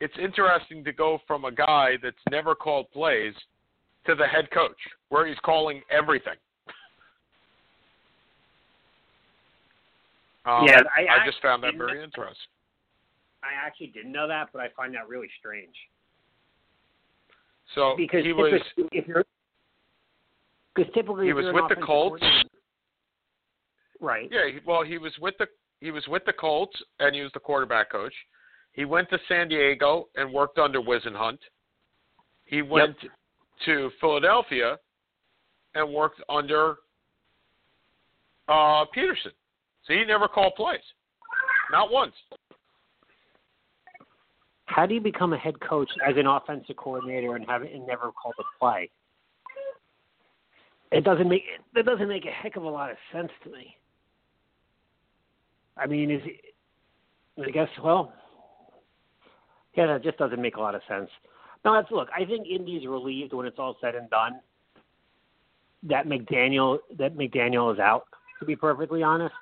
it's 0.00 0.14
interesting 0.20 0.84
to 0.84 0.92
go 0.92 1.18
from 1.26 1.44
a 1.44 1.52
guy 1.52 1.94
that's 2.02 2.16
never 2.30 2.54
called 2.54 2.90
plays 2.92 3.34
to 4.06 4.14
the 4.14 4.26
head 4.26 4.50
coach, 4.50 4.78
where 5.08 5.26
he's 5.26 5.38
calling 5.44 5.82
everything. 5.90 6.34
Um, 10.46 10.64
yeah, 10.66 10.80
I, 10.96 11.22
I 11.22 11.26
just 11.26 11.42
found 11.42 11.62
that 11.64 11.74
very 11.76 12.02
interesting. 12.02 12.48
I 13.42 13.66
actually 13.66 13.88
didn't 13.88 14.12
know 14.12 14.26
that, 14.28 14.48
but 14.52 14.62
I 14.62 14.68
find 14.76 14.94
that 14.94 15.08
really 15.08 15.28
strange. 15.38 15.74
So 17.74 17.94
because 17.96 18.24
he 18.24 18.32
was 18.32 18.60
if 18.92 19.06
you're 19.06 19.24
because 20.74 20.92
typically 20.94 21.26
he 21.26 21.32
was 21.32 21.46
with 21.52 21.64
the 21.68 21.84
Colts. 21.84 22.22
Right. 24.00 24.30
Yeah, 24.30 24.58
well, 24.64 24.84
he 24.84 24.96
was 24.96 25.12
with 25.20 25.34
the 25.38 25.46
he 25.80 25.90
was 25.90 26.06
with 26.08 26.24
the 26.24 26.32
Colts 26.32 26.76
and 26.98 27.14
he 27.14 27.22
was 27.22 27.32
the 27.34 27.40
quarterback 27.40 27.90
coach. 27.90 28.14
He 28.78 28.84
went 28.84 29.10
to 29.10 29.18
San 29.26 29.48
Diego 29.48 30.06
and 30.14 30.32
worked 30.32 30.56
under 30.56 30.80
Whisenhunt. 30.80 31.38
He 32.44 32.62
went 32.62 32.94
yep. 33.02 33.10
to 33.64 33.90
Philadelphia 34.00 34.76
and 35.74 35.92
worked 35.92 36.20
under 36.28 36.76
uh, 38.46 38.84
Pederson. 38.96 39.34
So 39.84 39.94
he 39.94 40.04
never 40.04 40.28
called 40.28 40.52
plays, 40.56 40.78
not 41.72 41.90
once. 41.90 42.14
How 44.66 44.86
do 44.86 44.94
you 44.94 45.00
become 45.00 45.32
a 45.32 45.38
head 45.38 45.58
coach 45.58 45.90
as 46.08 46.14
an 46.16 46.28
offensive 46.28 46.76
coordinator 46.76 47.34
and 47.34 47.44
have 47.46 47.62
and 47.62 47.84
never 47.84 48.12
called 48.12 48.36
a 48.38 48.44
play? 48.60 48.88
It 50.92 51.02
doesn't 51.02 51.28
make 51.28 51.42
that 51.74 51.84
doesn't 51.84 52.08
make 52.08 52.26
a 52.26 52.30
heck 52.30 52.54
of 52.54 52.62
a 52.62 52.68
lot 52.68 52.92
of 52.92 52.96
sense 53.12 53.32
to 53.42 53.50
me. 53.50 53.74
I 55.76 55.88
mean, 55.88 56.12
is 56.12 56.22
I 57.44 57.50
guess 57.50 57.68
well, 57.82 58.12
yeah, 59.78 59.86
that 59.86 60.02
just 60.02 60.18
doesn't 60.18 60.42
make 60.42 60.56
a 60.56 60.60
lot 60.60 60.74
of 60.74 60.82
sense. 60.88 61.08
Now, 61.64 61.74
let's 61.76 61.90
look. 61.90 62.08
I 62.14 62.24
think 62.24 62.48
Indy's 62.48 62.86
relieved 62.86 63.32
when 63.32 63.46
it's 63.46 63.58
all 63.58 63.76
said 63.80 63.94
and 63.94 64.10
done. 64.10 64.40
that 65.84 66.06
McDaniel 66.06 66.78
that 66.98 67.16
McDaniel 67.16 67.72
is 67.72 67.78
out. 67.78 68.04
To 68.40 68.44
be 68.44 68.54
perfectly 68.54 69.02
honest, 69.02 69.34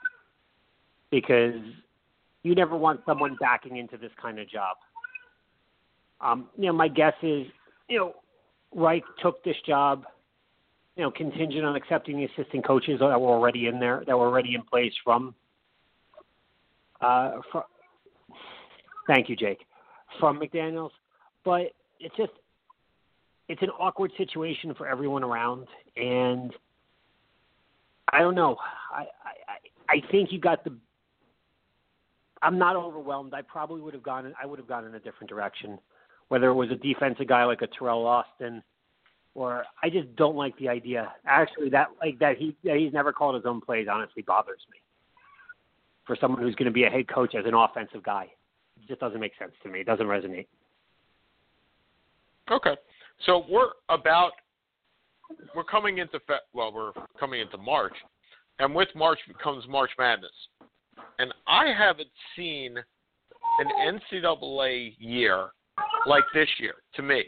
because 1.11 1.55
you 2.43 2.55
never 2.55 2.77
want 2.77 3.01
someone 3.05 3.37
backing 3.41 3.77
into 3.77 3.97
this 3.97 4.13
kind 4.21 4.39
of 4.39 4.49
job. 4.49 4.77
Um, 6.21 6.49
you 6.57 6.67
know, 6.67 6.73
my 6.73 6.89
guess 6.89 7.13
is, 7.23 7.47
you 7.89 7.99
know, 7.99 8.15
Reich 8.75 9.05
took 9.23 9.45
this 9.45 9.57
job, 9.67 10.05
you 10.97 11.03
know, 11.03 11.11
contingent 11.11 11.65
on 11.65 11.77
accepting 11.77 12.17
the 12.17 12.25
assistant 12.25 12.67
coaches 12.67 13.01
that 13.01 13.21
were 13.21 13.29
already 13.29 13.67
in 13.67 13.79
there, 13.81 14.03
that 14.07 14.17
were 14.17 14.27
already 14.27 14.55
in 14.55 14.63
place 14.63 14.93
from. 15.05 15.35
Uh, 17.01 17.41
from 17.53 17.65
thank 19.07 19.29
you, 19.29 19.37
Jake, 19.37 19.66
from 20.19 20.41
McDaniel's, 20.41 20.93
but 21.45 21.73
it's 22.01 22.17
just 22.17 22.33
it's 23.49 23.63
an 23.63 23.71
awkward 23.79 24.13
situation 24.17 24.75
for 24.75 24.87
everyone 24.87 25.23
around, 25.23 25.67
and 25.97 26.53
I 28.13 28.21
don't 28.21 28.35
know. 28.35 28.57
I 28.93 29.07
I 29.89 29.95
I 29.97 30.11
think 30.11 30.33
you 30.33 30.41
got 30.41 30.65
the. 30.65 30.75
I'm 32.43 32.59
not 32.59 32.77
overwhelmed. 32.77 33.35
I 33.35 33.43
probably 33.43 33.81
would 33.81 33.95
have 33.95 34.03
gone. 34.03 34.33
I 34.41 34.47
would 34.47 34.59
have 34.59 34.69
gone 34.69 34.85
in 34.85 34.95
a 34.95 35.01
different 35.01 35.29
direction, 35.29 35.79
whether 36.29 36.49
it 36.49 36.55
was 36.55 36.71
a 36.71 36.77
defensive 36.77 37.29
guy 37.29 37.45
like 37.45 37.63
a 37.63 37.69
Teryl 37.69 38.05
Austin, 38.05 38.63
or 39.35 39.65
I 39.83 39.91
just 39.91 40.15
don't 40.17 40.37
like 40.37 40.57
the 40.59 40.69
idea. 40.69 41.13
Actually, 41.25 41.71
that 41.71 41.89
like 42.01 42.19
that 42.19 42.37
he 42.37 42.57
that 42.65 42.77
he's 42.77 42.93
never 42.93 43.13
called 43.13 43.37
his 43.37 43.45
own 43.47 43.61
plays 43.61 43.87
honestly 43.91 44.23
bothers 44.23 44.61
me. 44.71 44.79
For 46.05 46.17
someone 46.21 46.41
who's 46.41 46.55
going 46.55 46.67
to 46.67 46.73
be 46.73 46.85
a 46.85 46.91
head 46.91 47.09
coach 47.09 47.35
as 47.35 47.47
an 47.47 47.55
offensive 47.55 48.03
guy, 48.03 48.29
just 48.89 49.01
doesn't 49.01 49.21
make 49.21 49.33
sense 49.39 49.53
to 49.63 49.69
me. 49.69 49.81
It 49.81 49.87
doesn't 49.87 50.07
resonate. 50.07 50.47
Okay. 52.51 52.77
So 53.25 53.45
we're 53.51 53.71
about 53.89 54.33
we're 55.55 55.65
coming 55.65 55.99
into 55.99 56.21
fe- 56.27 56.35
well, 56.53 56.73
we're 56.73 56.93
coming 57.19 57.41
into 57.41 57.59
March, 57.59 57.95
and 58.59 58.75
with 58.75 58.89
March 58.95 59.19
comes 59.43 59.65
March 59.69 59.91
Madness, 59.99 60.31
and 61.19 61.33
I 61.47 61.73
haven't 61.77 62.09
seen 62.37 62.77
an 63.59 64.01
NCAA 64.13 64.95
year 64.99 65.49
like 66.07 66.25
this 66.35 66.49
year 66.59 66.75
to 66.95 67.03
me, 67.03 67.25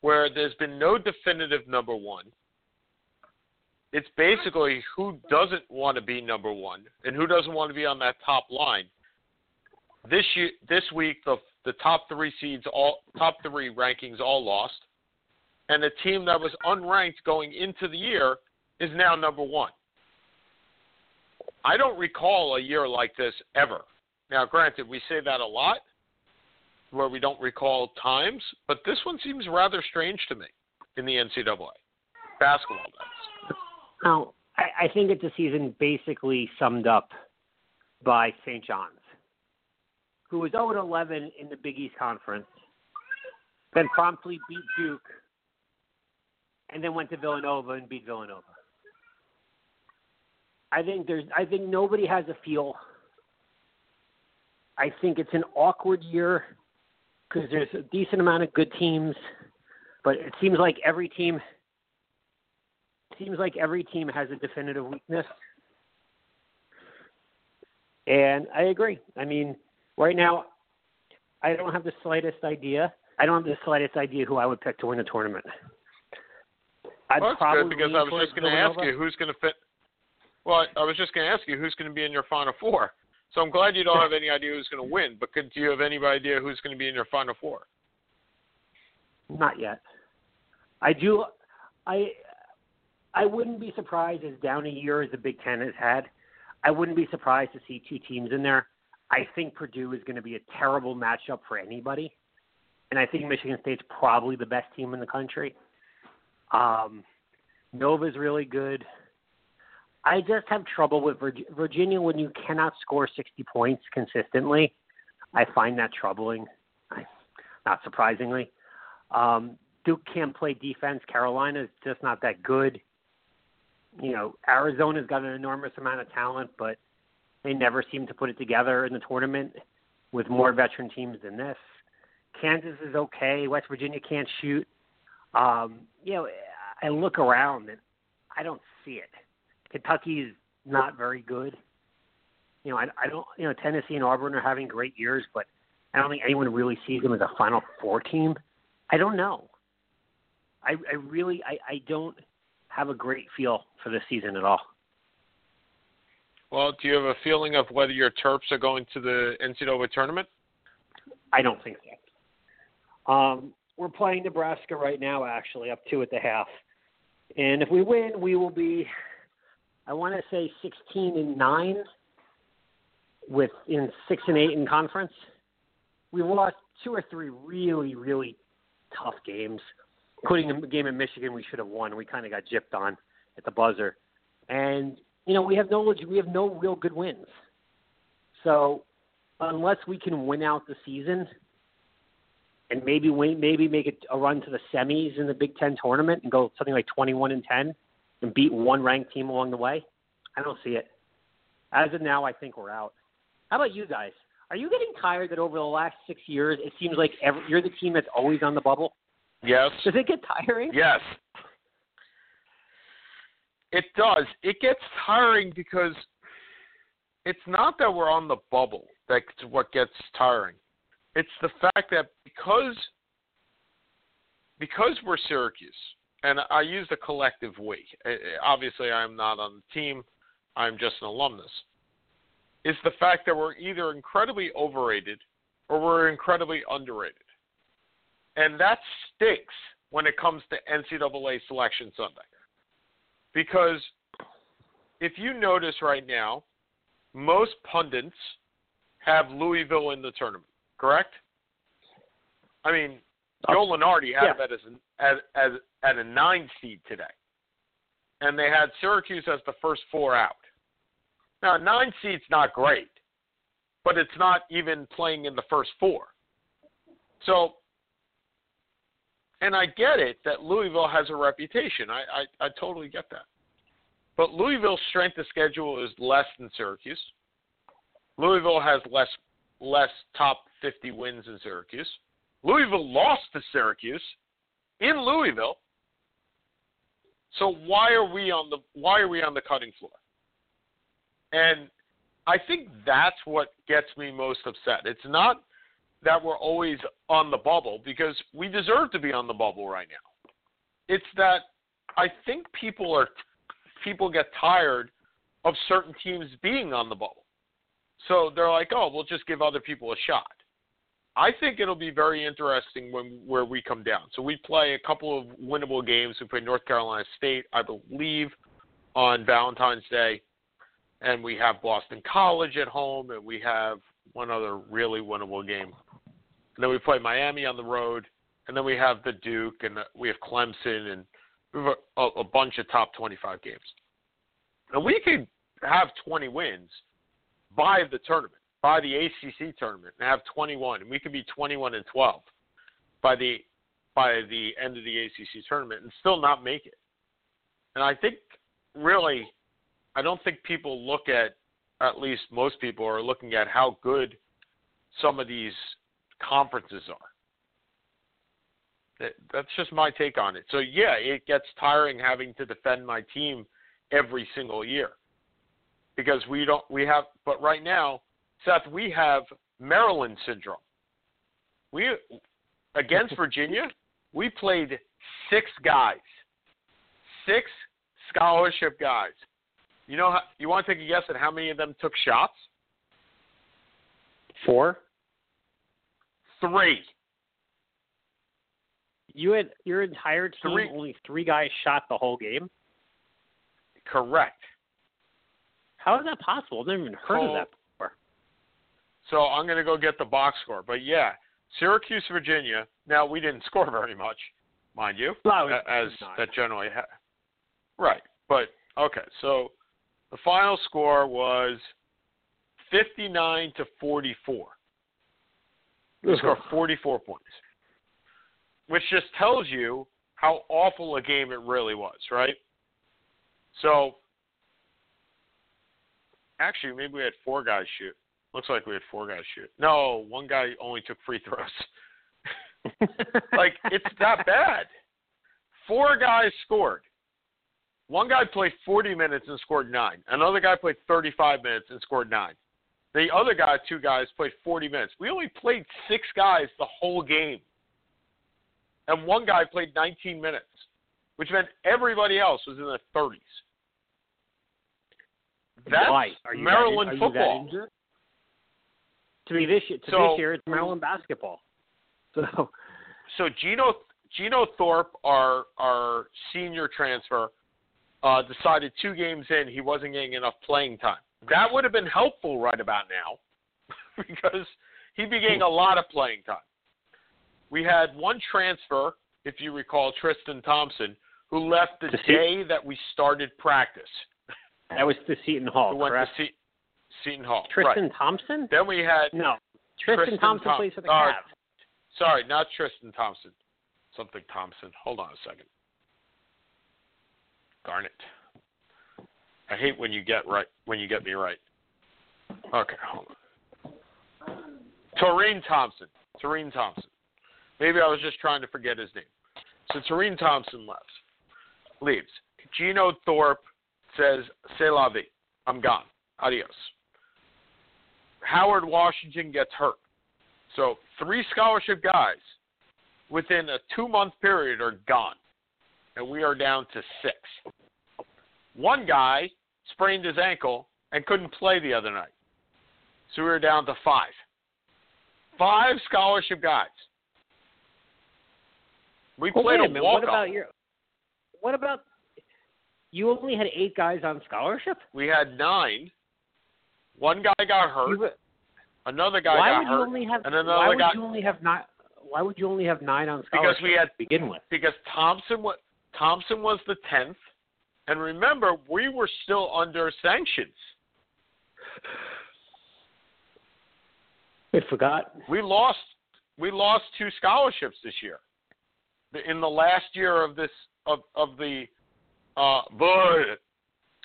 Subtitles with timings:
[0.00, 2.24] where there's been no definitive number one.
[3.92, 7.86] It's basically who doesn't want to be number one and who doesn't want to be
[7.86, 8.86] on that top line.
[10.10, 14.74] This year, this week, the the top three seeds, all top three rankings, all lost
[15.68, 18.36] and a team that was unranked going into the year
[18.80, 19.70] is now number one.
[21.64, 23.80] I don't recall a year like this ever.
[24.30, 25.78] Now, granted, we say that a lot,
[26.90, 30.46] where we don't recall times, but this one seems rather strange to me
[30.96, 31.68] in the NCAA
[32.38, 32.78] basketball.
[33.48, 33.58] That's.
[34.04, 37.08] Now, I, I think it's a season basically summed up
[38.04, 38.62] by St.
[38.64, 39.00] John's,
[40.34, 42.44] who was 0 11 in the Big East Conference,
[43.72, 45.00] then promptly beat Duke
[46.70, 48.42] and then went to Villanova and beat Villanova.
[50.72, 52.74] I think there's I think nobody has a feel.
[54.76, 56.56] I think it's an awkward year
[57.28, 59.14] because there's a decent amount of good teams,
[60.02, 61.40] but it seems like every team
[63.20, 65.26] seems like every team has a definitive weakness.
[68.08, 68.98] And I agree.
[69.16, 69.54] I mean,
[69.96, 70.46] right now
[71.42, 72.92] I don't have the slightest idea.
[73.18, 75.44] I don't have the slightest idea who I would pick to win the tournament.
[77.10, 79.32] I'd well, that's probably good because I was just going to ask you who's going
[79.32, 79.54] to fit.
[80.44, 82.54] Well, I was just going to ask you who's going to be in your final
[82.58, 82.92] four.
[83.34, 85.16] So I'm glad you don't have any idea who's going to win.
[85.18, 87.66] But could, do you have any idea who's going to be in your final four?
[89.28, 89.80] Not yet.
[90.80, 91.24] I do.
[91.86, 92.08] I
[93.14, 96.08] I wouldn't be surprised as down a year as the Big Ten has had.
[96.62, 98.66] I wouldn't be surprised to see two teams in there.
[99.14, 102.12] I think Purdue is going to be a terrible matchup for anybody,
[102.90, 105.54] and I think Michigan State's probably the best team in the country.
[106.50, 107.04] Um,
[107.72, 108.84] Nova's really good.
[110.04, 114.74] I just have trouble with Virg- Virginia when you cannot score 60 points consistently.
[115.32, 116.46] I find that troubling.
[116.90, 117.06] I,
[117.64, 118.50] not surprisingly.
[119.12, 121.00] Um, Duke can't play defense.
[121.06, 122.80] Carolina's just not that good.
[124.02, 126.78] You know, Arizona's got an enormous amount of talent, but
[127.44, 129.52] they never seem to put it together in the tournament
[130.12, 131.56] with more veteran teams than this.
[132.40, 133.46] Kansas is okay.
[133.46, 134.66] West Virginia can't shoot.
[135.34, 136.28] Um, you know,
[136.82, 137.78] I look around and
[138.36, 139.10] I don't see it.
[139.70, 140.32] Kentucky's
[140.64, 141.56] not very good.
[142.64, 143.26] You know, I, I don't.
[143.36, 145.44] You know, Tennessee and Auburn are having great years, but
[145.92, 148.34] I don't think anyone really sees them as a Final Four team.
[148.90, 149.44] I don't know.
[150.62, 152.16] I, I really, I, I don't
[152.68, 154.60] have a great feel for this season at all.
[156.50, 159.90] Well, do you have a feeling of whether your Terps are going to the NCAA
[159.90, 160.28] tournament?
[161.32, 163.12] I don't think so.
[163.12, 166.46] Um, we're playing Nebraska right now, actually, up two at the half.
[167.36, 168.86] And if we win, we will be,
[169.86, 171.76] I want to say, 16 and nine,
[173.28, 175.12] with in six and eight in conference.
[176.12, 178.36] We've lost two or three really, really
[178.96, 179.60] tough games,
[180.22, 181.96] including a game in Michigan we should have won.
[181.96, 182.96] We kind of got gypped on
[183.36, 183.96] at the buzzer,
[184.48, 187.26] and you know we have no we have no real good wins.
[188.42, 188.84] So
[189.40, 191.26] unless we can win out the season
[192.70, 195.76] and maybe win, maybe make it a run to the semis in the Big Ten
[195.82, 197.74] tournament and go something like 21 and 10
[198.22, 199.84] and beat one ranked team along the way,
[200.36, 200.88] I don't see it.
[201.72, 202.94] As of now, I think we're out.
[203.50, 204.12] How about you guys?
[204.50, 207.62] Are you getting tired that over the last six years it seems like every, you're
[207.62, 208.94] the team that's always on the bubble?
[209.42, 209.70] Yes.
[209.84, 210.70] Does it get tiring?
[210.72, 211.00] Yes.
[213.74, 214.24] It does.
[214.44, 215.94] It gets tiring because
[217.26, 220.54] it's not that we're on the bubble that's what gets tiring.
[221.16, 222.76] It's the fact that because
[224.60, 225.74] because we're Syracuse
[226.22, 227.84] and I use the collective we.
[228.06, 228.10] Uh,
[228.44, 230.04] Obviously, I'm not on the team.
[230.54, 231.50] I'm just an alumnus.
[232.64, 235.18] Is the fact that we're either incredibly overrated
[235.68, 237.16] or we're incredibly underrated,
[238.36, 238.78] and that
[239.16, 239.54] stinks
[239.90, 242.22] when it comes to NCAA Selection Sunday.
[243.34, 243.80] Because
[245.00, 246.44] if you notice right now,
[247.12, 248.16] most pundits
[248.98, 250.46] have Louisville in the tournament,
[250.78, 251.12] correct?
[252.64, 252.98] I mean,
[253.50, 254.32] Joe Lunardi had Yeah.
[254.34, 257.04] them as, an, as as at a nine seed today,
[258.22, 260.36] and they had Syracuse as the first four out.
[261.42, 262.90] Now, nine seed's not great,
[263.84, 266.06] but it's not even playing in the first four.
[267.26, 267.56] So,
[269.44, 271.90] and I get it that Louisville has a reputation.
[271.90, 272.02] I
[272.40, 273.26] I, I totally get that.
[274.16, 277.00] But Louisville's strength of schedule is less than Syracuse.
[278.16, 279.08] Louisville has less
[279.60, 281.88] less top 50 wins than Syracuse.
[282.42, 284.02] Louisville lost to Syracuse
[284.80, 285.58] in Louisville.
[287.38, 289.92] So why are we on the why are we on the cutting floor?
[291.32, 291.68] And
[292.26, 294.86] I think that's what gets me most upset.
[294.86, 295.42] It's not
[296.04, 299.88] that we're always on the bubble because we deserve to be on the bubble right
[299.88, 300.30] now.
[300.88, 301.42] It's that
[301.96, 303.08] I think people are
[303.82, 304.90] people get tired
[305.44, 307.24] of certain teams being on the bubble.
[308.08, 310.30] So they're like, "Oh, we'll just give other people a shot."
[311.16, 314.02] I think it'll be very interesting when where we come down.
[314.14, 316.16] So we play a couple of winnable games.
[316.20, 318.30] We play North Carolina State, I believe,
[318.96, 320.22] on Valentine's Day,
[321.00, 323.78] and we have Boston College at home, and we have
[324.12, 325.72] one other really winnable game.
[326.56, 328.06] And then we play Miami on the road,
[328.48, 331.04] and then we have the Duke, and we have Clemson, and
[331.52, 333.60] we have a, a, bunch of top 25 games.
[334.72, 335.26] And we could
[335.62, 336.70] have 20 wins
[337.56, 341.74] by the tournament by the ACC tournament and have 21, and we could be 21
[341.74, 342.22] and 12
[343.02, 343.36] by the
[343.94, 346.78] by the end of the ACC tournament and still not make it.
[347.74, 348.14] And I think
[348.74, 349.28] really,
[349.94, 351.36] I don't think people look at
[351.82, 354.16] at least most people are looking at how good
[355.02, 355.52] some of these
[356.28, 356.96] conferences are.
[359.00, 360.44] That, that's just my take on it.
[360.50, 363.44] So yeah, it gets tiring having to defend my team
[363.92, 364.90] every single year
[365.96, 368.00] because we don't we have but right now
[368.44, 369.22] Seth, we have
[369.60, 370.56] Maryland syndrome.
[371.72, 371.90] We
[372.74, 373.68] against Virginia,
[374.12, 374.78] we played
[375.30, 375.96] six guys,
[377.26, 377.50] six
[378.10, 379.12] scholarship guys.
[379.86, 381.92] You know, how, you want to take a guess at how many of them took
[382.04, 382.32] shots?
[384.46, 384.78] Four.
[386.50, 386.80] Three.
[389.12, 390.68] You had your entire team Three.
[390.70, 392.50] only three guys shot the whole game.
[393.84, 394.40] Correct.
[395.76, 396.60] How is that possible?
[396.60, 397.28] I've never even heard Oh.
[397.28, 397.96] of that before.
[399.10, 400.62] So I'm going to go get the box score.
[400.62, 401.12] But yeah,
[401.60, 402.66] Syracuse, Virginia.
[402.88, 404.18] Now we didn't score very much,
[404.74, 406.16] mind you, No, as not.
[406.16, 406.86] that generally ha-
[407.78, 408.02] right.
[408.28, 409.52] But okay, so
[410.10, 411.58] the final score was
[412.70, 414.48] 59 to 44.
[416.04, 417.24] We scored 44 points,
[418.68, 422.34] which just tells you how awful a game it really was, right?
[423.62, 423.96] So,
[426.40, 427.94] actually, maybe we had four guys shoot.
[428.32, 429.50] Looks like we had four guys shoot.
[429.58, 431.46] No, one guy only took free throws.
[433.36, 434.66] like it's that bad.
[435.68, 436.82] Four guys scored.
[437.88, 440.02] One guy played 40 minutes and scored nine.
[440.08, 442.34] Another guy played 35 minutes and scored nine.
[442.94, 444.92] The other guy, two guys, played 40 minutes.
[445.00, 447.40] We only played six guys the whole game.
[448.86, 450.44] And one guy played 19 minutes,
[451.16, 453.18] which meant everybody else was in their 30s.
[455.70, 456.10] That's Why?
[456.24, 457.12] Are you Maryland that, are football.
[457.12, 457.70] You that injured?
[459.28, 461.40] to me this year, to So- this year, it's Maryland basketball.
[462.14, 462.48] So
[463.16, 463.74] so Geno
[464.16, 467.26] Geno Thorpe, our our senior transfer,
[468.04, 470.98] uh, decided two games in he wasn't getting enough playing time.
[471.30, 473.18] That would have been helpful right about now,
[474.08, 474.46] because
[474.94, 476.36] he'd be getting a lot of playing time.
[477.50, 478.92] We had one transfer,
[479.24, 480.96] if you recall, Tristan Thompson,
[481.30, 483.82] who left the see- day that we started practice.
[484.70, 486.10] that was to Seton Hall, who went correct?
[486.16, 486.34] to Se-
[487.04, 487.46] Seton Hall.
[487.52, 487.92] Tristan Right.
[487.98, 488.48] Thompson?
[488.50, 489.34] Then we had No,
[489.80, 491.30] Tristan, Tristan Thompson Thom- plays for the uh, Cavs.
[491.98, 493.30] Sorry, not Tristan Thompson.
[493.96, 494.70] Something Thompson.
[494.82, 495.46] Hold on a second.
[497.64, 497.92] Darn it.
[499.54, 501.38] I hate when you get right when you get me right.
[502.52, 503.06] Okay, hold
[503.64, 503.72] on.
[505.00, 505.86] Taurean Thompson.
[506.22, 506.90] Taurean Thompson.
[507.60, 509.04] Maybe I was just trying to forget his name.
[509.72, 510.82] So Taurean Thompson left.
[511.80, 512.08] Leaves.
[512.58, 513.42] Geno Thorpe
[513.96, 514.24] says,
[514.58, 515.02] C'est la vie.
[515.46, 515.84] I'm gone.
[516.18, 516.48] Adios.
[518.20, 519.78] Howard Washington gets hurt.
[520.56, 522.16] So three scholarship guys
[523.08, 525.14] within a two month period are gone.
[525.96, 527.14] and we are down to six.
[528.56, 529.30] One guy
[529.72, 532.08] sprained his ankle and couldn't play the other night.
[533.14, 534.12] So we were down to five.
[535.38, 536.66] Five scholarship guys.
[539.18, 539.82] We Well, played a a minute.
[539.84, 540.46] walk What about your?
[541.40, 541.84] What about?
[542.90, 544.78] You only had eight guys on scholarship.
[544.92, 545.90] We had nine.
[546.98, 547.88] One guy got hurt.
[547.90, 548.08] You,
[548.86, 549.86] Another guy why got would you hurt.
[549.88, 550.24] only have?
[550.24, 551.62] and another why would guy you only have nine?
[552.08, 553.56] Why would you only have nine on scholarship?
[553.58, 554.42] because we had to begin with?
[554.50, 555.56] because Thompson was
[555.98, 557.16] Thompson was the tenth,
[557.88, 560.54] and remember we were still under sanctions.
[564.54, 565.12] I forgot.
[565.28, 565.78] We lost
[566.38, 568.18] we lost two scholarships this year.
[569.28, 570.50] In the last year of this
[570.86, 571.64] of of the
[572.36, 572.62] uh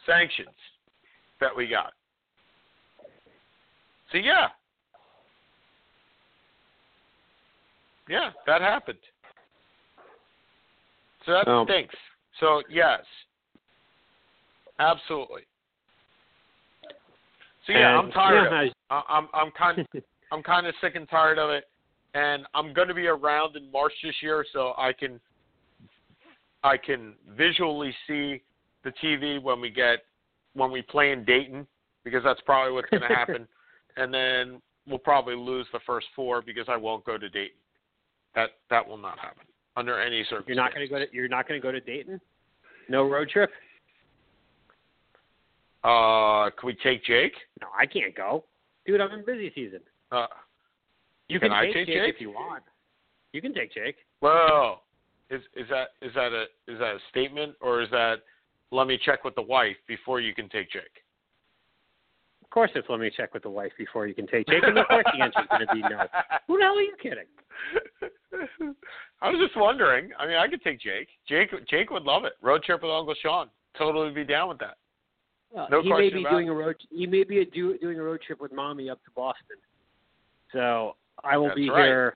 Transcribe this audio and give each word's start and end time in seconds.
sanctions 0.05 0.55
that 1.39 1.55
we 1.55 1.67
got. 1.67 1.93
So 4.11 4.17
yeah. 4.17 4.47
Yeah, 8.07 8.31
that 8.47 8.61
happened. 8.61 8.97
So 11.25 11.33
that 11.33 11.47
Oh. 11.47 11.63
stinks. 11.65 11.95
So 12.39 12.63
yes. 12.69 13.01
Absolutely. 14.79 15.41
So 17.67 17.73
yeah, 17.73 17.97
I'm 17.97 18.11
tired 18.11 18.49
yeah, 18.51 18.61
of 18.61 18.67
it. 18.67 18.73
I- 18.89 19.03
I'm 19.09 19.27
I'm 19.33 19.51
kind 19.51 19.85
I'm 20.31 20.43
kind 20.43 20.67
of 20.67 20.73
sick 20.81 20.95
and 20.95 21.07
tired 21.09 21.37
of 21.37 21.49
it, 21.49 21.65
and 22.13 22.45
I'm 22.53 22.73
going 22.73 22.87
to 22.87 22.93
be 22.93 23.07
around 23.07 23.55
in 23.55 23.71
March 23.71 23.93
this 24.03 24.15
year, 24.21 24.45
so 24.53 24.73
I 24.77 24.93
can 24.93 25.19
I 26.63 26.77
can 26.77 27.13
visually 27.37 27.93
see 28.07 28.41
the 28.83 28.91
TV 29.03 29.41
when 29.41 29.59
we 29.59 29.69
get 29.69 29.99
when 30.53 30.71
we 30.71 30.81
play 30.81 31.11
in 31.11 31.25
Dayton 31.25 31.67
because 32.03 32.23
that's 32.23 32.41
probably 32.45 32.73
what's 32.73 32.89
going 32.89 33.01
to 33.07 33.07
happen, 33.07 33.47
and 33.97 34.13
then 34.13 34.61
we'll 34.87 34.97
probably 34.97 35.35
lose 35.35 35.67
the 35.73 35.79
first 35.85 36.07
four 36.15 36.41
because 36.41 36.65
I 36.67 36.77
won't 36.77 37.05
go 37.05 37.17
to 37.17 37.29
Dayton. 37.29 37.57
That 38.35 38.51
that 38.69 38.87
will 38.87 38.97
not 38.97 39.19
happen 39.19 39.43
under 39.75 39.99
any 39.99 40.23
circumstances. 40.23 40.47
You're 40.47 40.55
not 40.55 40.73
going 40.73 40.87
to 40.87 40.93
go 40.93 40.99
to. 40.99 41.05
You're 41.15 41.27
not 41.27 41.47
going 41.47 41.61
to 41.61 41.65
go 41.65 41.71
to 41.71 41.81
Dayton. 41.81 42.21
No 42.87 43.07
road 43.07 43.29
trip. 43.29 43.51
Uh, 45.83 46.49
can 46.59 46.65
we 46.67 46.73
take 46.83 47.03
Jake? 47.05 47.33
No, 47.61 47.67
I 47.77 47.85
can't 47.85 48.15
go, 48.15 48.43
dude. 48.85 48.99
I'm 49.01 49.11
in 49.17 49.25
busy 49.25 49.51
season. 49.55 49.79
Uh, 50.11 50.27
You 51.29 51.39
Can 51.39 51.51
can, 51.51 51.61
take 51.63 51.73
take 51.73 51.87
Jake, 51.87 51.95
Jake? 52.05 52.15
if 52.15 52.21
you 52.21 52.31
want. 52.31 52.63
You 53.33 53.41
can 53.41 53.53
take 53.53 53.73
Jake. 53.73 53.95
Well, 54.21 54.83
Is 55.29 55.41
is 55.55 55.67
that 55.69 55.89
is 56.01 56.11
that 56.15 56.33
a 56.33 56.43
is 56.67 56.79
that 56.79 56.95
a 56.95 56.99
statement 57.11 57.55
or 57.61 57.81
is 57.81 57.89
that 57.91 58.17
let 58.71 58.87
me 58.87 58.99
check 59.05 59.23
with 59.23 59.35
the 59.35 59.41
wife 59.41 59.77
before 59.87 60.19
you 60.19 60.33
can 60.33 60.49
take 60.49 60.71
Jake? 60.71 61.03
Of 62.43 62.49
course, 62.49 62.71
it's 62.73 62.89
let 62.89 62.99
me 62.99 63.11
check 63.15 63.33
with 63.35 63.43
the 63.43 63.49
wife 63.49 63.71
before 63.77 64.07
you 64.07 64.15
can 64.15 64.25
take 64.27 64.47
Jake, 64.47 64.63
and 64.63 64.77
of 64.77 64.87
course 64.87 65.05
the 65.15 65.23
answer 65.23 65.41
is 65.41 65.47
going 65.51 65.67
to 65.67 65.73
be 65.73 65.81
no. 65.81 66.01
Who 66.47 66.57
the 66.57 66.63
hell 66.63 66.77
are 66.77 66.81
you 66.81 66.95
kidding? 67.01 67.29
I 69.21 69.29
was 69.29 69.39
just 69.39 69.55
wondering. 69.55 70.09
I 70.17 70.25
mean, 70.25 70.35
I 70.35 70.47
could 70.47 70.63
take 70.63 70.79
Jake. 70.81 71.07
Jake 71.27 71.51
Jake 71.69 71.91
would 71.91 72.03
love 72.03 72.25
it. 72.25 72.33
Road 72.41 72.63
trip 72.63 72.81
with 72.81 72.91
Uncle 72.91 73.13
Sean. 73.21 73.49
Totally 73.77 74.09
be 74.11 74.23
down 74.23 74.49
with 74.49 74.57
that. 74.59 74.77
Uh, 75.57 75.65
No 75.69 75.81
he 75.81 75.89
may 75.91 76.09
be 76.09 76.21
about 76.21 76.31
doing 76.31 76.49
a 76.49 76.53
road. 76.53 76.75
He 76.91 77.07
may 77.07 77.23
be 77.23 77.39
a 77.39 77.45
do, 77.45 77.77
doing 77.79 77.99
a 77.99 78.03
road 78.03 78.21
trip 78.25 78.39
with 78.39 78.51
mommy 78.53 78.89
up 78.89 79.03
to 79.05 79.11
Boston. 79.15 79.57
So 80.53 80.95
I 81.23 81.37
will 81.37 81.47
That's 81.47 81.55
be 81.55 81.69
right. 81.69 81.85
here, 81.85 82.15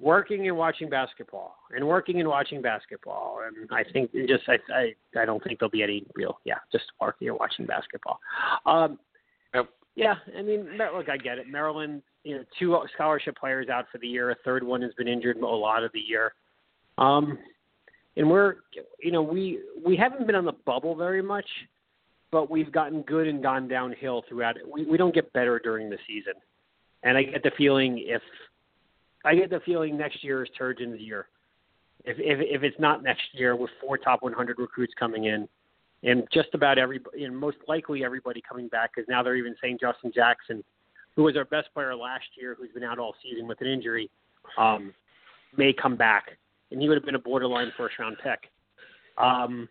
working 0.00 0.48
and 0.48 0.56
watching 0.56 0.88
basketball, 0.88 1.56
and 1.74 1.86
working 1.86 2.20
and 2.20 2.28
watching 2.28 2.60
basketball. 2.62 3.40
And 3.46 3.68
I 3.70 3.84
think 3.92 4.12
just 4.12 4.44
I 4.48 4.58
I 4.72 4.94
I 5.20 5.24
don't 5.24 5.42
think 5.42 5.58
there'll 5.58 5.70
be 5.70 5.82
any 5.82 6.04
real 6.14 6.38
yeah 6.44 6.58
just 6.72 6.84
working 7.00 7.28
and 7.28 7.38
watching 7.38 7.66
basketball. 7.66 8.20
Um, 8.66 8.98
Yep. 9.54 9.68
yeah, 9.96 10.14
I 10.38 10.42
mean 10.42 10.78
look, 10.94 11.08
I 11.08 11.16
get 11.16 11.38
it. 11.38 11.48
Maryland, 11.48 12.02
you 12.24 12.36
know, 12.36 12.44
two 12.58 12.78
scholarship 12.94 13.36
players 13.36 13.68
out 13.68 13.86
for 13.90 13.98
the 13.98 14.06
year. 14.06 14.30
A 14.30 14.36
third 14.44 14.62
one 14.62 14.82
has 14.82 14.94
been 14.94 15.08
injured 15.08 15.36
a 15.36 15.46
lot 15.46 15.82
of 15.82 15.90
the 15.92 16.00
year. 16.00 16.34
Um, 16.98 17.38
and 18.16 18.28
we're 18.30 18.56
you 19.02 19.10
know 19.10 19.22
we 19.22 19.60
we 19.84 19.96
haven't 19.96 20.26
been 20.26 20.36
on 20.36 20.44
the 20.44 20.52
bubble 20.64 20.94
very 20.94 21.22
much 21.22 21.46
but 22.32 22.50
we've 22.50 22.70
gotten 22.72 23.02
good 23.02 23.26
and 23.26 23.42
gone 23.42 23.68
downhill 23.68 24.24
throughout 24.28 24.56
it. 24.56 24.62
We 24.70 24.84
we 24.84 24.96
don't 24.96 25.14
get 25.14 25.32
better 25.32 25.58
during 25.58 25.90
the 25.90 25.98
season. 26.06 26.34
And 27.02 27.16
I 27.16 27.22
get 27.22 27.42
the 27.42 27.50
feeling 27.56 28.02
if 28.06 28.22
I 29.24 29.34
get 29.34 29.50
the 29.50 29.60
feeling 29.64 29.96
next 29.96 30.22
year 30.22 30.42
is 30.42 30.50
Turgeon's 30.58 31.00
year. 31.00 31.26
If 32.04 32.16
if 32.18 32.38
if 32.40 32.62
it's 32.62 32.78
not 32.78 33.02
next 33.02 33.22
year 33.32 33.56
with 33.56 33.70
four 33.80 33.98
top 33.98 34.22
100 34.22 34.58
recruits 34.58 34.94
coming 34.98 35.24
in 35.24 35.48
and 36.02 36.26
just 36.32 36.48
about 36.54 36.78
every 36.78 37.00
and 37.14 37.36
most 37.36 37.58
likely 37.68 38.04
everybody 38.04 38.42
coming 38.46 38.68
back 38.68 38.92
because 38.94 39.08
now 39.08 39.22
they're 39.22 39.36
even 39.36 39.54
saying 39.60 39.78
Justin 39.80 40.12
Jackson, 40.14 40.62
who 41.16 41.24
was 41.24 41.36
our 41.36 41.44
best 41.44 41.68
player 41.74 41.94
last 41.94 42.24
year, 42.40 42.56
who's 42.58 42.70
been 42.72 42.84
out 42.84 42.98
all 42.98 43.14
season 43.22 43.46
with 43.46 43.60
an 43.60 43.66
injury, 43.66 44.10
um, 44.56 44.94
may 45.56 45.72
come 45.72 45.96
back, 45.96 46.38
and 46.70 46.80
he 46.80 46.88
would 46.88 46.96
have 46.96 47.04
been 47.04 47.16
a 47.16 47.20
borderline 47.20 47.72
first 47.76 47.98
round 47.98 48.16
pick. 48.22 48.50
Um, 49.18 49.68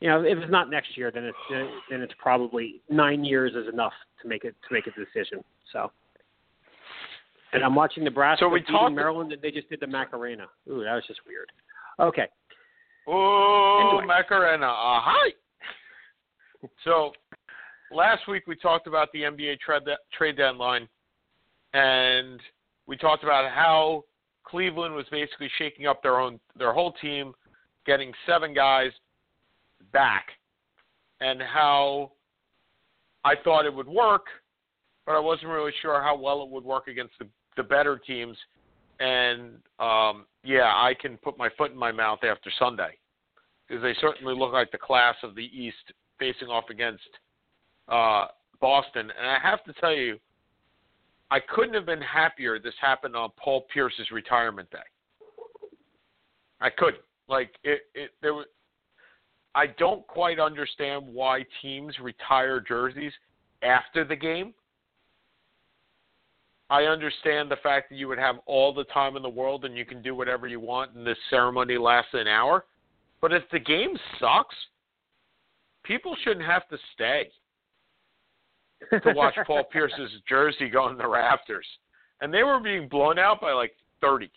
you 0.00 0.08
know, 0.08 0.22
if 0.22 0.38
it's 0.38 0.50
not 0.50 0.70
next 0.70 0.96
year, 0.96 1.10
then 1.10 1.24
it's 1.24 1.72
then 1.90 2.00
it's 2.00 2.14
probably 2.18 2.80
nine 2.88 3.24
years 3.24 3.54
is 3.54 3.72
enough 3.72 3.92
to 4.22 4.28
make 4.28 4.44
it 4.44 4.54
to 4.68 4.74
make 4.74 4.86
a 4.86 4.90
decision. 4.90 5.42
So, 5.72 5.90
and 7.52 7.64
I'm 7.64 7.74
watching 7.74 8.04
Nebraska 8.04 8.44
So 8.44 8.48
we 8.48 8.60
beating 8.60 8.94
Maryland, 8.94 9.32
and 9.32 9.42
they 9.42 9.50
just 9.50 9.68
did 9.68 9.80
the 9.80 9.86
Macarena. 9.86 10.46
Ooh, 10.68 10.84
that 10.84 10.94
was 10.94 11.04
just 11.06 11.20
weird. 11.26 11.50
Okay, 12.00 12.28
Oh, 13.08 13.88
Anyway. 13.88 14.06
Macarena. 14.06 14.66
Uh, 14.66 15.00
hi. 15.00 15.30
So, 16.84 17.12
last 17.90 18.28
week 18.28 18.46
we 18.46 18.54
talked 18.54 18.86
about 18.86 19.08
the 19.12 19.22
NBA 19.22 19.60
trade 19.60 19.82
trade 20.16 20.36
deadline, 20.36 20.86
and 21.72 22.38
we 22.86 22.96
talked 22.96 23.24
about 23.24 23.50
how 23.50 24.04
Cleveland 24.44 24.94
was 24.94 25.06
basically 25.10 25.50
shaking 25.58 25.86
up 25.86 26.02
their 26.02 26.20
own 26.20 26.38
their 26.58 26.72
whole 26.72 26.92
team, 27.00 27.32
getting 27.86 28.12
seven 28.26 28.52
guys 28.52 28.90
back, 29.92 30.28
and 31.20 31.40
how 31.42 32.12
I 33.24 33.34
thought 33.42 33.66
it 33.66 33.74
would 33.74 33.88
work, 33.88 34.26
but 35.06 35.14
I 35.14 35.18
wasn't 35.18 35.48
really 35.48 35.72
sure 35.82 36.00
how 36.02 36.16
well 36.16 36.42
it 36.42 36.48
would 36.50 36.64
work 36.64 36.88
against 36.88 37.14
the 37.18 37.26
the 37.56 37.62
better 37.62 37.98
teams. 37.98 38.36
And 39.00 39.56
um, 39.78 40.26
yeah, 40.44 40.72
I 40.74 40.94
can 40.98 41.18
put 41.18 41.36
my 41.36 41.48
foot 41.58 41.72
in 41.72 41.76
my 41.76 41.92
mouth 41.92 42.20
after 42.24 42.50
Sunday 42.58 42.96
because 43.66 43.82
they 43.82 43.94
certainly 44.00 44.34
look 44.34 44.52
like 44.52 44.72
the 44.72 44.78
class 44.78 45.14
of 45.22 45.34
the 45.34 45.44
East 45.44 45.76
facing 46.18 46.48
off 46.48 46.64
against 46.70 47.08
uh, 47.88 48.26
Boston. 48.60 49.10
And 49.16 49.28
I 49.28 49.38
have 49.42 49.62
to 49.64 49.72
tell 49.74 49.94
you, 49.94 50.18
I 51.30 51.40
couldn't 51.40 51.74
have 51.74 51.86
been 51.86 52.00
happier 52.00 52.58
this 52.58 52.74
happened 52.80 53.14
on 53.14 53.30
Paul 53.36 53.66
Pierce's 53.72 54.10
retirement 54.10 54.70
day. 54.70 54.78
I 56.60 56.70
couldn't. 56.70 57.02
Like 57.28 57.50
it, 57.62 57.82
it 57.94 58.10
there 58.22 58.34
was. 58.34 58.46
I 59.54 59.66
don't 59.78 60.06
quite 60.06 60.38
understand 60.38 61.04
why 61.06 61.44
teams 61.62 61.94
retire 62.00 62.60
jerseys 62.60 63.12
after 63.62 64.04
the 64.04 64.16
game. 64.16 64.54
I 66.70 66.82
understand 66.82 67.50
the 67.50 67.56
fact 67.56 67.88
that 67.88 67.96
you 67.96 68.08
would 68.08 68.18
have 68.18 68.36
all 68.46 68.74
the 68.74 68.84
time 68.84 69.16
in 69.16 69.22
the 69.22 69.28
world 69.28 69.64
and 69.64 69.76
you 69.76 69.86
can 69.86 70.02
do 70.02 70.14
whatever 70.14 70.46
you 70.46 70.60
want 70.60 70.94
and 70.94 71.06
this 71.06 71.16
ceremony 71.30 71.78
lasts 71.78 72.10
an 72.12 72.28
hour. 72.28 72.66
But 73.20 73.32
if 73.32 73.42
the 73.50 73.58
game 73.58 73.96
sucks, 74.20 74.54
people 75.82 76.14
shouldn't 76.22 76.44
have 76.44 76.68
to 76.68 76.76
stay 76.94 77.30
to 78.90 79.12
watch 79.14 79.34
Paul 79.46 79.64
Pierce's 79.72 80.12
jersey 80.28 80.68
go 80.68 80.88
in 80.90 80.98
the 80.98 81.08
rafters. 81.08 81.66
And 82.20 82.32
they 82.32 82.42
were 82.42 82.60
being 82.60 82.86
blown 82.88 83.18
out 83.18 83.40
by 83.40 83.52
like 83.52 83.72
30. 84.02 84.30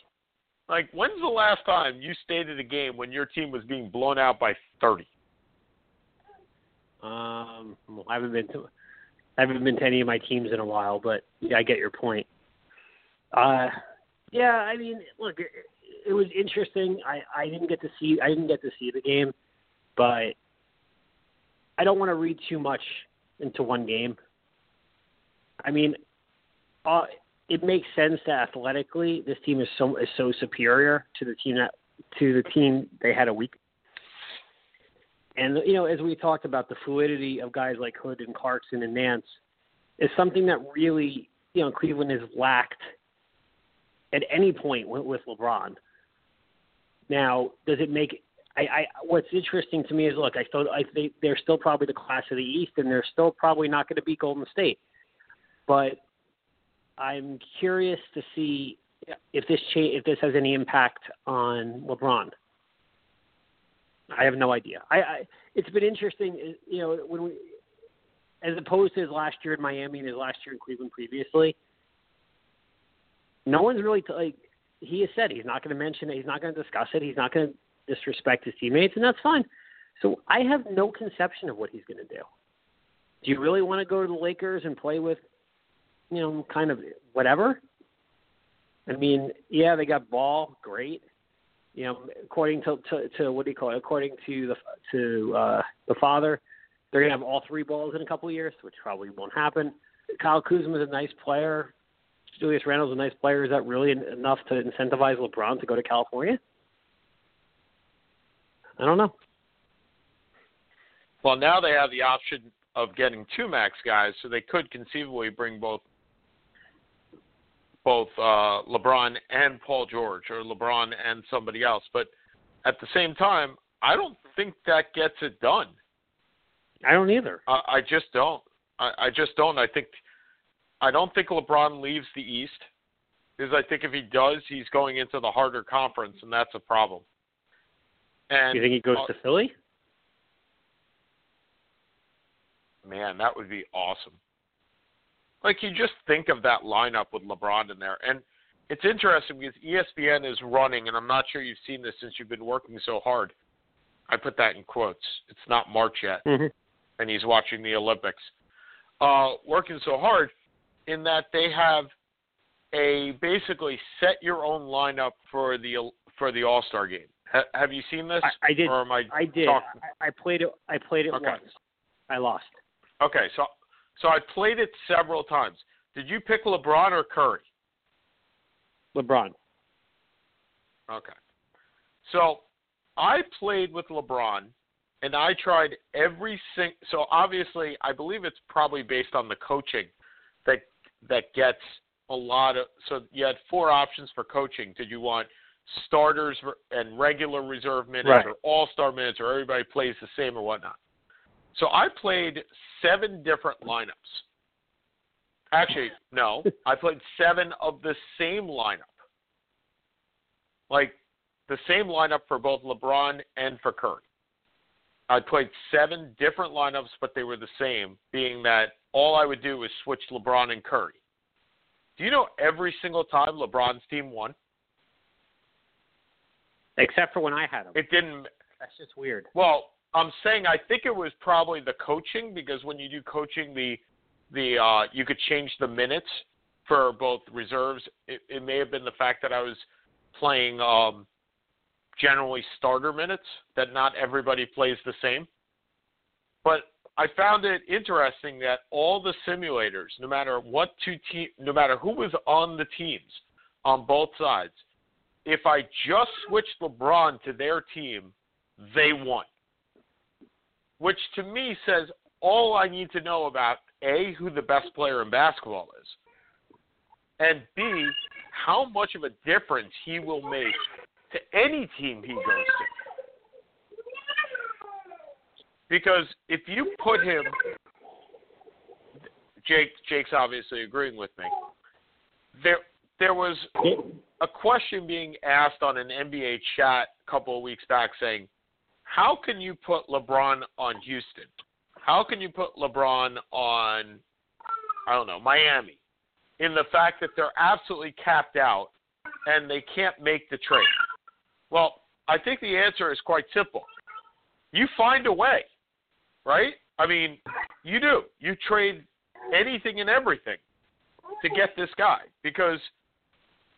Like, 0.69 0.89
when's 0.93 1.19
the 1.19 1.27
last 1.27 1.65
time 1.65 2.01
you 2.01 2.13
stayed 2.23 2.49
at 2.49 2.57
a 2.59 2.63
game 2.63 2.95
when 2.95 3.11
your 3.11 3.25
team 3.25 3.51
was 3.51 3.63
being 3.65 3.89
blown 3.89 4.17
out 4.17 4.39
by 4.39 4.53
30? 4.79 5.05
Um, 7.03 7.75
well, 7.89 8.05
I 8.07 8.15
haven't 8.15 8.31
been 8.31 8.47
to 8.49 8.69
I 9.37 9.41
haven't 9.41 9.63
been 9.63 9.77
to 9.77 9.83
any 9.83 10.01
of 10.01 10.07
my 10.07 10.19
teams 10.19 10.49
in 10.53 10.59
a 10.59 10.65
while, 10.65 10.99
but 10.99 11.23
yeah, 11.39 11.57
I 11.57 11.63
get 11.63 11.77
your 11.77 11.89
point. 11.89 12.27
Uh, 13.33 13.67
yeah, 14.31 14.51
I 14.51 14.77
mean, 14.77 14.99
look, 15.17 15.39
it, 15.39 15.47
it 16.05 16.13
was 16.13 16.27
interesting. 16.35 16.99
I 17.05 17.21
I 17.35 17.45
didn't 17.45 17.67
get 17.67 17.81
to 17.81 17.89
see 17.99 18.19
I 18.21 18.27
didn't 18.27 18.47
get 18.47 18.61
to 18.61 18.69
see 18.79 18.91
the 18.91 19.01
game, 19.01 19.33
but 19.97 20.33
I 21.77 21.83
don't 21.83 21.97
want 21.97 22.09
to 22.09 22.15
read 22.15 22.37
too 22.47 22.59
much 22.59 22.81
into 23.39 23.63
one 23.63 23.85
game. 23.85 24.15
I 25.65 25.71
mean, 25.71 25.95
uh, 26.85 27.03
it 27.51 27.63
makes 27.63 27.87
sense 27.97 28.19
that 28.25 28.47
athletically 28.47 29.23
this 29.27 29.37
team 29.45 29.59
is 29.59 29.67
so 29.77 29.97
is 29.97 30.07
so 30.15 30.31
superior 30.39 31.05
to 31.19 31.25
the 31.25 31.35
team 31.43 31.55
that 31.55 31.71
to 32.17 32.33
the 32.33 32.43
team 32.51 32.87
they 33.01 33.13
had 33.13 33.27
a 33.27 33.33
week 33.33 33.53
And 35.35 35.57
you 35.65 35.73
know, 35.73 35.85
as 35.85 35.99
we 35.99 36.15
talked 36.15 36.45
about, 36.45 36.69
the 36.69 36.75
fluidity 36.85 37.41
of 37.41 37.51
guys 37.51 37.75
like 37.77 37.95
Hood 38.01 38.21
and 38.21 38.33
Clarkson 38.33 38.83
and 38.83 38.93
Nance 38.93 39.25
is 39.99 40.09
something 40.15 40.45
that 40.45 40.59
really, 40.73 41.29
you 41.53 41.61
know, 41.61 41.71
Cleveland 41.71 42.11
has 42.11 42.21
lacked 42.37 42.81
at 44.13 44.23
any 44.31 44.51
point 44.53 44.87
with, 44.87 45.03
with 45.03 45.21
LeBron. 45.27 45.75
Now, 47.09 47.51
does 47.67 47.79
it 47.79 47.89
make? 47.89 48.23
I, 48.57 48.61
I 48.61 48.85
what's 49.03 49.27
interesting 49.33 49.83
to 49.89 49.93
me 49.93 50.07
is 50.07 50.15
look, 50.17 50.37
I 50.37 50.43
still 50.45 50.65
I 50.69 50.83
think 50.93 51.13
they're 51.21 51.37
still 51.37 51.57
probably 51.57 51.87
the 51.87 51.93
class 51.93 52.23
of 52.31 52.37
the 52.37 52.43
East, 52.43 52.73
and 52.77 52.87
they're 52.87 53.05
still 53.11 53.31
probably 53.31 53.67
not 53.67 53.89
going 53.89 53.97
to 53.97 54.03
beat 54.03 54.19
Golden 54.19 54.45
State. 54.51 54.79
But 55.67 55.93
I'm 57.01 57.39
curious 57.59 57.99
to 58.13 58.21
see 58.35 58.77
if 59.33 59.47
this 59.47 59.59
cha- 59.73 59.79
if 59.79 60.03
this 60.03 60.17
has 60.21 60.33
any 60.35 60.53
impact 60.53 61.03
on 61.25 61.83
LeBron. 61.87 62.29
I 64.17 64.23
have 64.25 64.35
no 64.35 64.51
idea. 64.51 64.83
I, 64.91 65.01
I 65.01 65.27
it's 65.55 65.69
been 65.69 65.83
interesting, 65.83 66.37
eh, 66.41 66.53
you 66.69 66.79
know, 66.79 66.97
when 67.07 67.23
we 67.23 67.31
as 68.43 68.57
opposed 68.57 68.93
to 68.95 69.01
his 69.01 69.09
last 69.09 69.37
year 69.43 69.53
in 69.53 69.61
Miami 69.61 69.99
and 69.99 70.07
his 70.07 70.17
last 70.17 70.37
year 70.45 70.53
in 70.53 70.59
Cleveland 70.59 70.91
previously. 70.91 71.55
No 73.45 73.61
one's 73.61 73.81
really 73.81 74.01
t- 74.01 74.13
like 74.13 74.35
he 74.79 75.01
has 75.01 75.09
said 75.15 75.31
he's 75.31 75.45
not 75.45 75.63
going 75.63 75.75
to 75.75 75.83
mention 75.83 76.09
it. 76.09 76.17
He's 76.17 76.25
not 76.25 76.41
going 76.41 76.53
to 76.53 76.61
discuss 76.61 76.87
it. 76.93 77.01
He's 77.01 77.17
not 77.17 77.33
going 77.33 77.47
to 77.47 77.93
disrespect 77.93 78.45
his 78.45 78.53
teammates, 78.59 78.93
and 78.95 79.03
that's 79.03 79.17
fine. 79.21 79.43
So 80.01 80.21
I 80.27 80.39
have 80.39 80.65
no 80.71 80.91
conception 80.91 81.49
of 81.49 81.57
what 81.57 81.69
he's 81.71 81.83
going 81.87 82.05
to 82.05 82.15
do. 82.15 82.21
Do 83.23 83.31
you 83.31 83.39
really 83.39 83.61
want 83.61 83.79
to 83.79 83.85
go 83.85 84.01
to 84.01 84.07
the 84.07 84.19
Lakers 84.19 84.63
and 84.65 84.75
play 84.75 84.97
with, 84.99 85.19
you 86.11 86.19
know, 86.19 86.45
kind 86.53 86.69
of 86.69 86.79
whatever? 87.13 87.59
I 88.87 88.93
mean, 88.93 89.31
yeah, 89.49 89.75
they 89.75 89.85
got 89.85 90.09
ball, 90.09 90.57
great. 90.61 91.01
You 91.73 91.85
know, 91.85 92.09
according 92.23 92.63
to 92.63 92.79
to, 92.89 93.09
to 93.17 93.31
what 93.31 93.45
do 93.45 93.51
you 93.51 93.55
call 93.55 93.71
it? 93.71 93.77
According 93.77 94.15
to 94.25 94.47
the 94.47 94.55
to 94.91 95.35
uh, 95.35 95.61
the 95.87 95.95
father, 95.99 96.41
they're 96.91 97.01
gonna 97.01 97.13
have 97.13 97.23
all 97.23 97.43
three 97.47 97.63
balls 97.63 97.95
in 97.95 98.01
a 98.01 98.05
couple 98.05 98.27
of 98.27 98.35
years, 98.35 98.53
which 98.61 98.75
probably 98.83 99.09
won't 99.09 99.33
happen. 99.33 99.73
Kyle 100.21 100.41
Kuzma 100.41 100.81
is 100.81 100.89
a 100.89 100.91
nice 100.91 101.11
player. 101.23 101.73
Julius 102.39 102.65
Randle's 102.65 102.91
a 102.91 102.95
nice 102.95 103.13
player. 103.21 103.43
Is 103.43 103.51
that 103.51 103.65
really 103.65 103.91
enough 103.91 104.39
to 104.49 104.55
incentivize 104.55 105.17
LeBron 105.17 105.59
to 105.59 105.65
go 105.65 105.75
to 105.75 105.83
California? 105.83 106.39
I 108.79 108.85
don't 108.85 108.97
know. 108.97 109.13
Well, 111.23 111.35
now 111.35 111.61
they 111.61 111.71
have 111.71 111.91
the 111.91 112.01
option 112.01 112.51
of 112.75 112.95
getting 112.95 113.25
two 113.37 113.47
max 113.47 113.75
guys, 113.85 114.13
so 114.21 114.27
they 114.27 114.41
could 114.41 114.71
conceivably 114.71 115.29
bring 115.29 115.59
both 115.59 115.81
both 117.83 118.09
uh, 118.17 118.61
LeBron 118.69 119.15
and 119.29 119.59
Paul 119.61 119.85
George, 119.85 120.23
or 120.29 120.43
LeBron 120.43 120.91
and 121.05 121.23
somebody 121.29 121.63
else. 121.63 121.83
But 121.93 122.07
at 122.65 122.79
the 122.79 122.87
same 122.93 123.15
time, 123.15 123.55
I 123.81 123.95
don't 123.95 124.17
think 124.35 124.53
that 124.65 124.93
gets 124.93 125.15
it 125.21 125.39
done. 125.41 125.67
I 126.87 126.93
don't 126.93 127.09
either. 127.09 127.41
I, 127.47 127.61
I 127.67 127.81
just 127.81 128.05
don't. 128.13 128.41
I, 128.79 128.91
I 128.97 129.09
just 129.09 129.35
don't. 129.35 129.57
I 129.57 129.67
think 129.67 129.87
I 130.81 130.91
don't 130.91 131.13
think 131.13 131.29
LeBron 131.29 131.81
leaves 131.81 132.07
the 132.15 132.21
East 132.21 132.51
because 133.37 133.53
I 133.53 133.67
think 133.67 133.83
if 133.83 133.91
he 133.91 134.01
does, 134.01 134.37
he's 134.47 134.67
going 134.71 134.97
into 134.97 135.19
the 135.19 135.31
harder 135.31 135.63
conference, 135.63 136.17
and 136.21 136.31
that's 136.31 136.51
a 136.53 136.59
problem. 136.59 137.01
And 138.29 138.55
you 138.55 138.61
think 138.61 138.73
he 138.73 138.79
goes 138.79 138.97
uh, 139.01 139.07
to 139.07 139.19
Philly? 139.21 139.51
Man, 142.87 143.17
that 143.17 143.35
would 143.35 143.49
be 143.49 143.63
awesome. 143.73 144.13
Like 145.43 145.63
you 145.63 145.71
just 145.71 145.93
think 146.07 146.29
of 146.29 146.43
that 146.43 146.61
lineup 146.61 147.05
with 147.13 147.23
LeBron 147.23 147.71
in 147.71 147.79
there, 147.79 147.97
and 148.07 148.21
it's 148.69 148.85
interesting 148.85 149.39
because 149.39 149.55
ESPN 149.65 150.29
is 150.29 150.37
running, 150.43 150.87
and 150.87 150.95
I'm 150.95 151.07
not 151.07 151.25
sure 151.31 151.41
you've 151.41 151.57
seen 151.67 151.81
this 151.81 151.93
since 151.99 152.13
you've 152.17 152.29
been 152.29 152.45
working 152.45 152.79
so 152.85 153.01
hard. 153.03 153.33
I 154.09 154.17
put 154.17 154.37
that 154.37 154.55
in 154.55 154.63
quotes. 154.63 154.99
It's 155.29 155.39
not 155.49 155.69
March 155.69 155.95
yet, 156.03 156.23
mm-hmm. 156.25 156.47
and 156.99 157.09
he's 157.09 157.25
watching 157.25 157.63
the 157.63 157.75
Olympics. 157.75 158.21
Uh, 158.99 159.31
working 159.47 159.79
so 159.83 159.97
hard 159.97 160.29
in 160.87 161.03
that 161.03 161.25
they 161.33 161.47
have 161.51 161.85
a 162.73 163.17
basically 163.21 163.79
set 163.99 164.17
your 164.21 164.45
own 164.45 164.61
lineup 164.61 165.11
for 165.31 165.57
the 165.57 165.91
for 166.17 166.31
the 166.31 166.43
All 166.43 166.63
Star 166.67 166.87
game. 166.87 167.07
Ha, 167.31 167.43
have 167.53 167.73
you 167.73 167.81
seen 167.89 168.07
this? 168.07 168.21
I, 168.23 168.51
I 168.51 168.53
did. 168.53 168.69
I, 168.69 169.01
I 169.13 169.25
did. 169.25 169.47
I, 169.47 169.61
I 169.99 170.09
played 170.21 170.41
it. 170.41 170.49
I 170.69 170.77
played 170.77 171.07
it 171.07 171.13
Okay. 171.13 171.25
once. 171.25 171.41
I 172.09 172.17
lost. 172.17 172.43
Okay, 173.01 173.27
so 173.35 173.45
so 174.01 174.07
I 174.09 174.19
played 174.33 174.59
it 174.59 174.69
several 174.87 175.23
times. 175.23 175.57
Did 175.95 176.07
you 176.09 176.19
pick 176.19 176.45
LeBron 176.45 176.91
or 176.91 177.03
Curry? 177.03 177.41
LeBron. 178.95 179.29
Okay. 180.91 181.13
So 182.11 182.39
I 182.97 183.19
played 183.39 183.71
with 183.73 183.87
LeBron 183.87 184.45
and 185.01 185.15
I 185.15 185.33
tried 185.41 185.71
every 185.93 186.39
sing 186.55 186.71
so 186.91 187.05
obviously 187.11 187.77
I 187.81 187.93
believe 187.93 188.25
it's 188.25 188.39
probably 188.49 188.83
based 188.83 189.15
on 189.15 189.27
the 189.27 189.35
coaching 189.35 189.85
that 190.45 190.59
that 191.09 191.33
gets 191.33 191.61
a 192.09 192.15
lot 192.15 192.57
of 192.57 192.65
so 192.89 193.01
you 193.11 193.25
had 193.25 193.35
four 193.49 193.71
options 193.71 194.09
for 194.13 194.23
coaching. 194.23 194.73
Did 194.77 194.89
you 194.89 194.99
want 194.99 195.27
starters 195.85 196.37
and 196.71 196.99
regular 196.99 197.43
reserve 197.43 197.87
minutes 197.87 198.09
Right. 198.09 198.25
or 198.25 198.35
all 198.43 198.67
star 198.73 198.91
minutes 198.91 199.19
or 199.19 199.31
everybody 199.31 199.63
plays 199.63 199.95
the 200.01 200.07
same 200.17 200.37
or 200.37 200.41
whatnot? 200.41 200.75
So 201.57 201.67
I 201.67 201.87
played 202.01 202.39
seven 202.81 203.23
different 203.23 203.59
lineups. 203.61 203.89
Actually, 205.51 205.91
no. 206.11 206.43
I 206.65 206.75
played 206.75 206.99
seven 207.17 207.53
of 207.61 207.81
the 207.81 207.95
same 208.17 208.43
lineup. 208.43 208.79
Like 210.69 210.93
the 211.49 211.57
same 211.67 211.85
lineup 211.85 212.21
for 212.27 212.39
both 212.39 212.63
LeBron 212.63 213.19
and 213.37 213.59
for 213.61 213.71
Curry. 213.71 214.03
I 215.09 215.19
played 215.19 215.49
seven 215.69 216.15
different 216.17 216.53
lineups, 216.53 216.87
but 217.01 217.13
they 217.13 217.23
were 217.23 217.35
the 217.35 217.47
same, 217.59 217.97
being 218.13 218.41
that 218.43 218.69
all 218.93 219.15
I 219.15 219.25
would 219.25 219.43
do 219.43 219.57
was 219.57 219.69
switch 219.83 220.01
LeBron 220.09 220.51
and 220.51 220.63
Curry. 220.63 220.93
Do 221.97 222.05
you 222.05 222.11
know 222.11 222.27
every 222.39 222.73
single 222.81 223.03
time 223.03 223.33
LeBron's 223.33 223.81
team 223.89 224.11
won? 224.11 224.33
Except 226.77 227.13
for 227.13 227.19
when 227.19 227.33
I 227.33 227.45
had 227.51 227.65
him. 227.65 227.73
It 227.75 227.91
didn't. 227.91 228.27
That's 228.59 228.71
just 228.77 228.95
weird. 228.95 229.25
Well, 229.33 229.65
I'm 229.93 230.11
saying 230.23 230.45
I 230.47 230.57
think 230.67 230.83
it 230.85 230.95
was 230.95 231.11
probably 231.19 231.59
the 231.59 231.73
coaching 231.85 232.33
because 232.33 232.63
when 232.63 232.79
you 232.79 232.89
do 232.89 233.01
coaching, 233.03 233.53
the 233.53 233.77
the 234.33 234.57
uh, 234.57 234.83
you 234.93 235.05
could 235.05 235.19
change 235.29 235.51
the 235.59 235.67
minutes 235.67 236.07
for 236.67 236.93
both 236.93 237.21
reserves. 237.31 237.83
It, 238.07 238.21
it 238.29 238.43
may 238.43 238.57
have 238.57 238.71
been 238.71 238.85
the 238.85 238.91
fact 238.97 239.21
that 239.23 239.33
I 239.33 239.41
was 239.41 239.57
playing 240.17 240.61
um, 240.61 241.05
generally 241.99 242.43
starter 242.57 242.93
minutes 242.93 243.23
that 243.55 243.73
not 243.73 243.93
everybody 243.95 244.45
plays 244.45 244.77
the 244.85 244.93
same. 245.01 245.27
But 246.43 246.61
I 246.97 247.07
found 247.15 247.45
it 247.45 247.61
interesting 247.67 248.39
that 248.39 248.59
all 248.69 249.01
the 249.01 249.13
simulators, 249.27 249.87
no 249.99 250.07
matter 250.07 250.39
what 250.39 250.73
two 250.83 250.95
team, 251.11 251.27
no 251.39 251.53
matter 251.53 251.77
who 251.77 251.91
was 251.91 252.11
on 252.25 252.57
the 252.57 252.65
teams 252.77 253.11
on 253.65 253.85
both 253.85 254.09
sides, 254.17 254.53
if 255.25 255.41
I 255.45 255.61
just 255.87 256.11
switched 256.27 256.61
LeBron 256.61 257.21
to 257.23 257.33
their 257.33 257.63
team, 257.73 258.11
they 258.75 258.91
won. 258.93 259.25
Which 260.81 260.97
to 261.13 261.23
me 261.23 261.55
says 261.65 261.89
all 262.21 262.55
I 262.55 262.67
need 262.67 262.91
to 262.91 263.01
know 263.01 263.25
about 263.25 263.57
A, 263.83 264.15
who 264.17 264.31
the 264.31 264.41
best 264.41 264.73
player 264.73 265.03
in 265.03 265.11
basketball 265.11 265.67
is, 265.79 265.87
and 267.19 267.43
B, 267.55 267.87
how 268.31 268.65
much 268.65 268.95
of 268.95 269.03
a 269.03 269.11
difference 269.23 269.71
he 269.85 269.99
will 269.99 270.27
make 270.27 270.55
to 271.11 271.19
any 271.37 271.69
team 271.79 272.01
he 272.03 272.13
goes 272.13 272.25
to. 272.25 272.65
Because 275.69 276.05
if 276.27 276.41
you 276.47 276.73
put 276.83 277.03
him 277.03 277.23
Jake 279.47 279.71
Jake's 279.87 280.11
obviously 280.13 280.63
agreeing 280.63 280.95
with 280.95 281.11
me. 281.17 281.25
There 282.43 282.59
there 282.99 283.13
was 283.13 283.37
a 284.21 284.27
question 284.27 284.87
being 284.87 285.15
asked 285.23 285.61
on 285.61 285.77
an 285.77 285.89
NBA 285.89 286.39
chat 286.55 286.87
a 287.07 287.11
couple 287.11 287.37
of 287.37 287.43
weeks 287.43 287.63
back 287.67 287.91
saying, 287.99 288.27
How 288.93 289.17
can 289.23 289.39
you 289.39 289.55
put 289.55 289.87
LeBron 289.87 290.41
on 290.57 290.75
Houston? 290.81 291.23
How 291.77 292.03
can 292.03 292.19
you 292.19 292.27
put 292.27 292.55
LeBron 292.57 293.15
on 293.31 293.99
I 294.87 294.93
don't 294.93 295.07
know, 295.07 295.19
Miami? 295.19 295.77
In 296.39 296.53
the 296.53 296.65
fact 296.71 296.99
that 297.01 297.11
they're 297.15 297.31
absolutely 297.37 297.93
capped 298.03 298.35
out 298.35 298.69
and 299.27 299.49
they 299.49 299.63
can't 299.73 299.95
make 300.01 300.29
the 300.29 300.37
trade. 300.37 300.65
Well, 301.51 301.81
I 302.07 302.17
think 302.17 302.41
the 302.41 302.57
answer 302.57 302.91
is 302.91 302.99
quite 303.05 303.25
simple. 303.33 303.63
You 304.51 304.67
find 304.75 305.05
a 305.07 305.13
way, 305.13 305.43
right? 306.25 306.53
I 306.79 306.87
mean, 306.87 307.17
you 307.63 307.79
do. 307.79 308.01
You 308.19 308.35
trade 308.47 308.83
anything 309.33 309.79
and 309.79 309.89
everything 309.89 310.37
to 311.21 311.29
get 311.29 311.55
this 311.55 311.69
guy 311.77 311.99
because, 312.23 312.59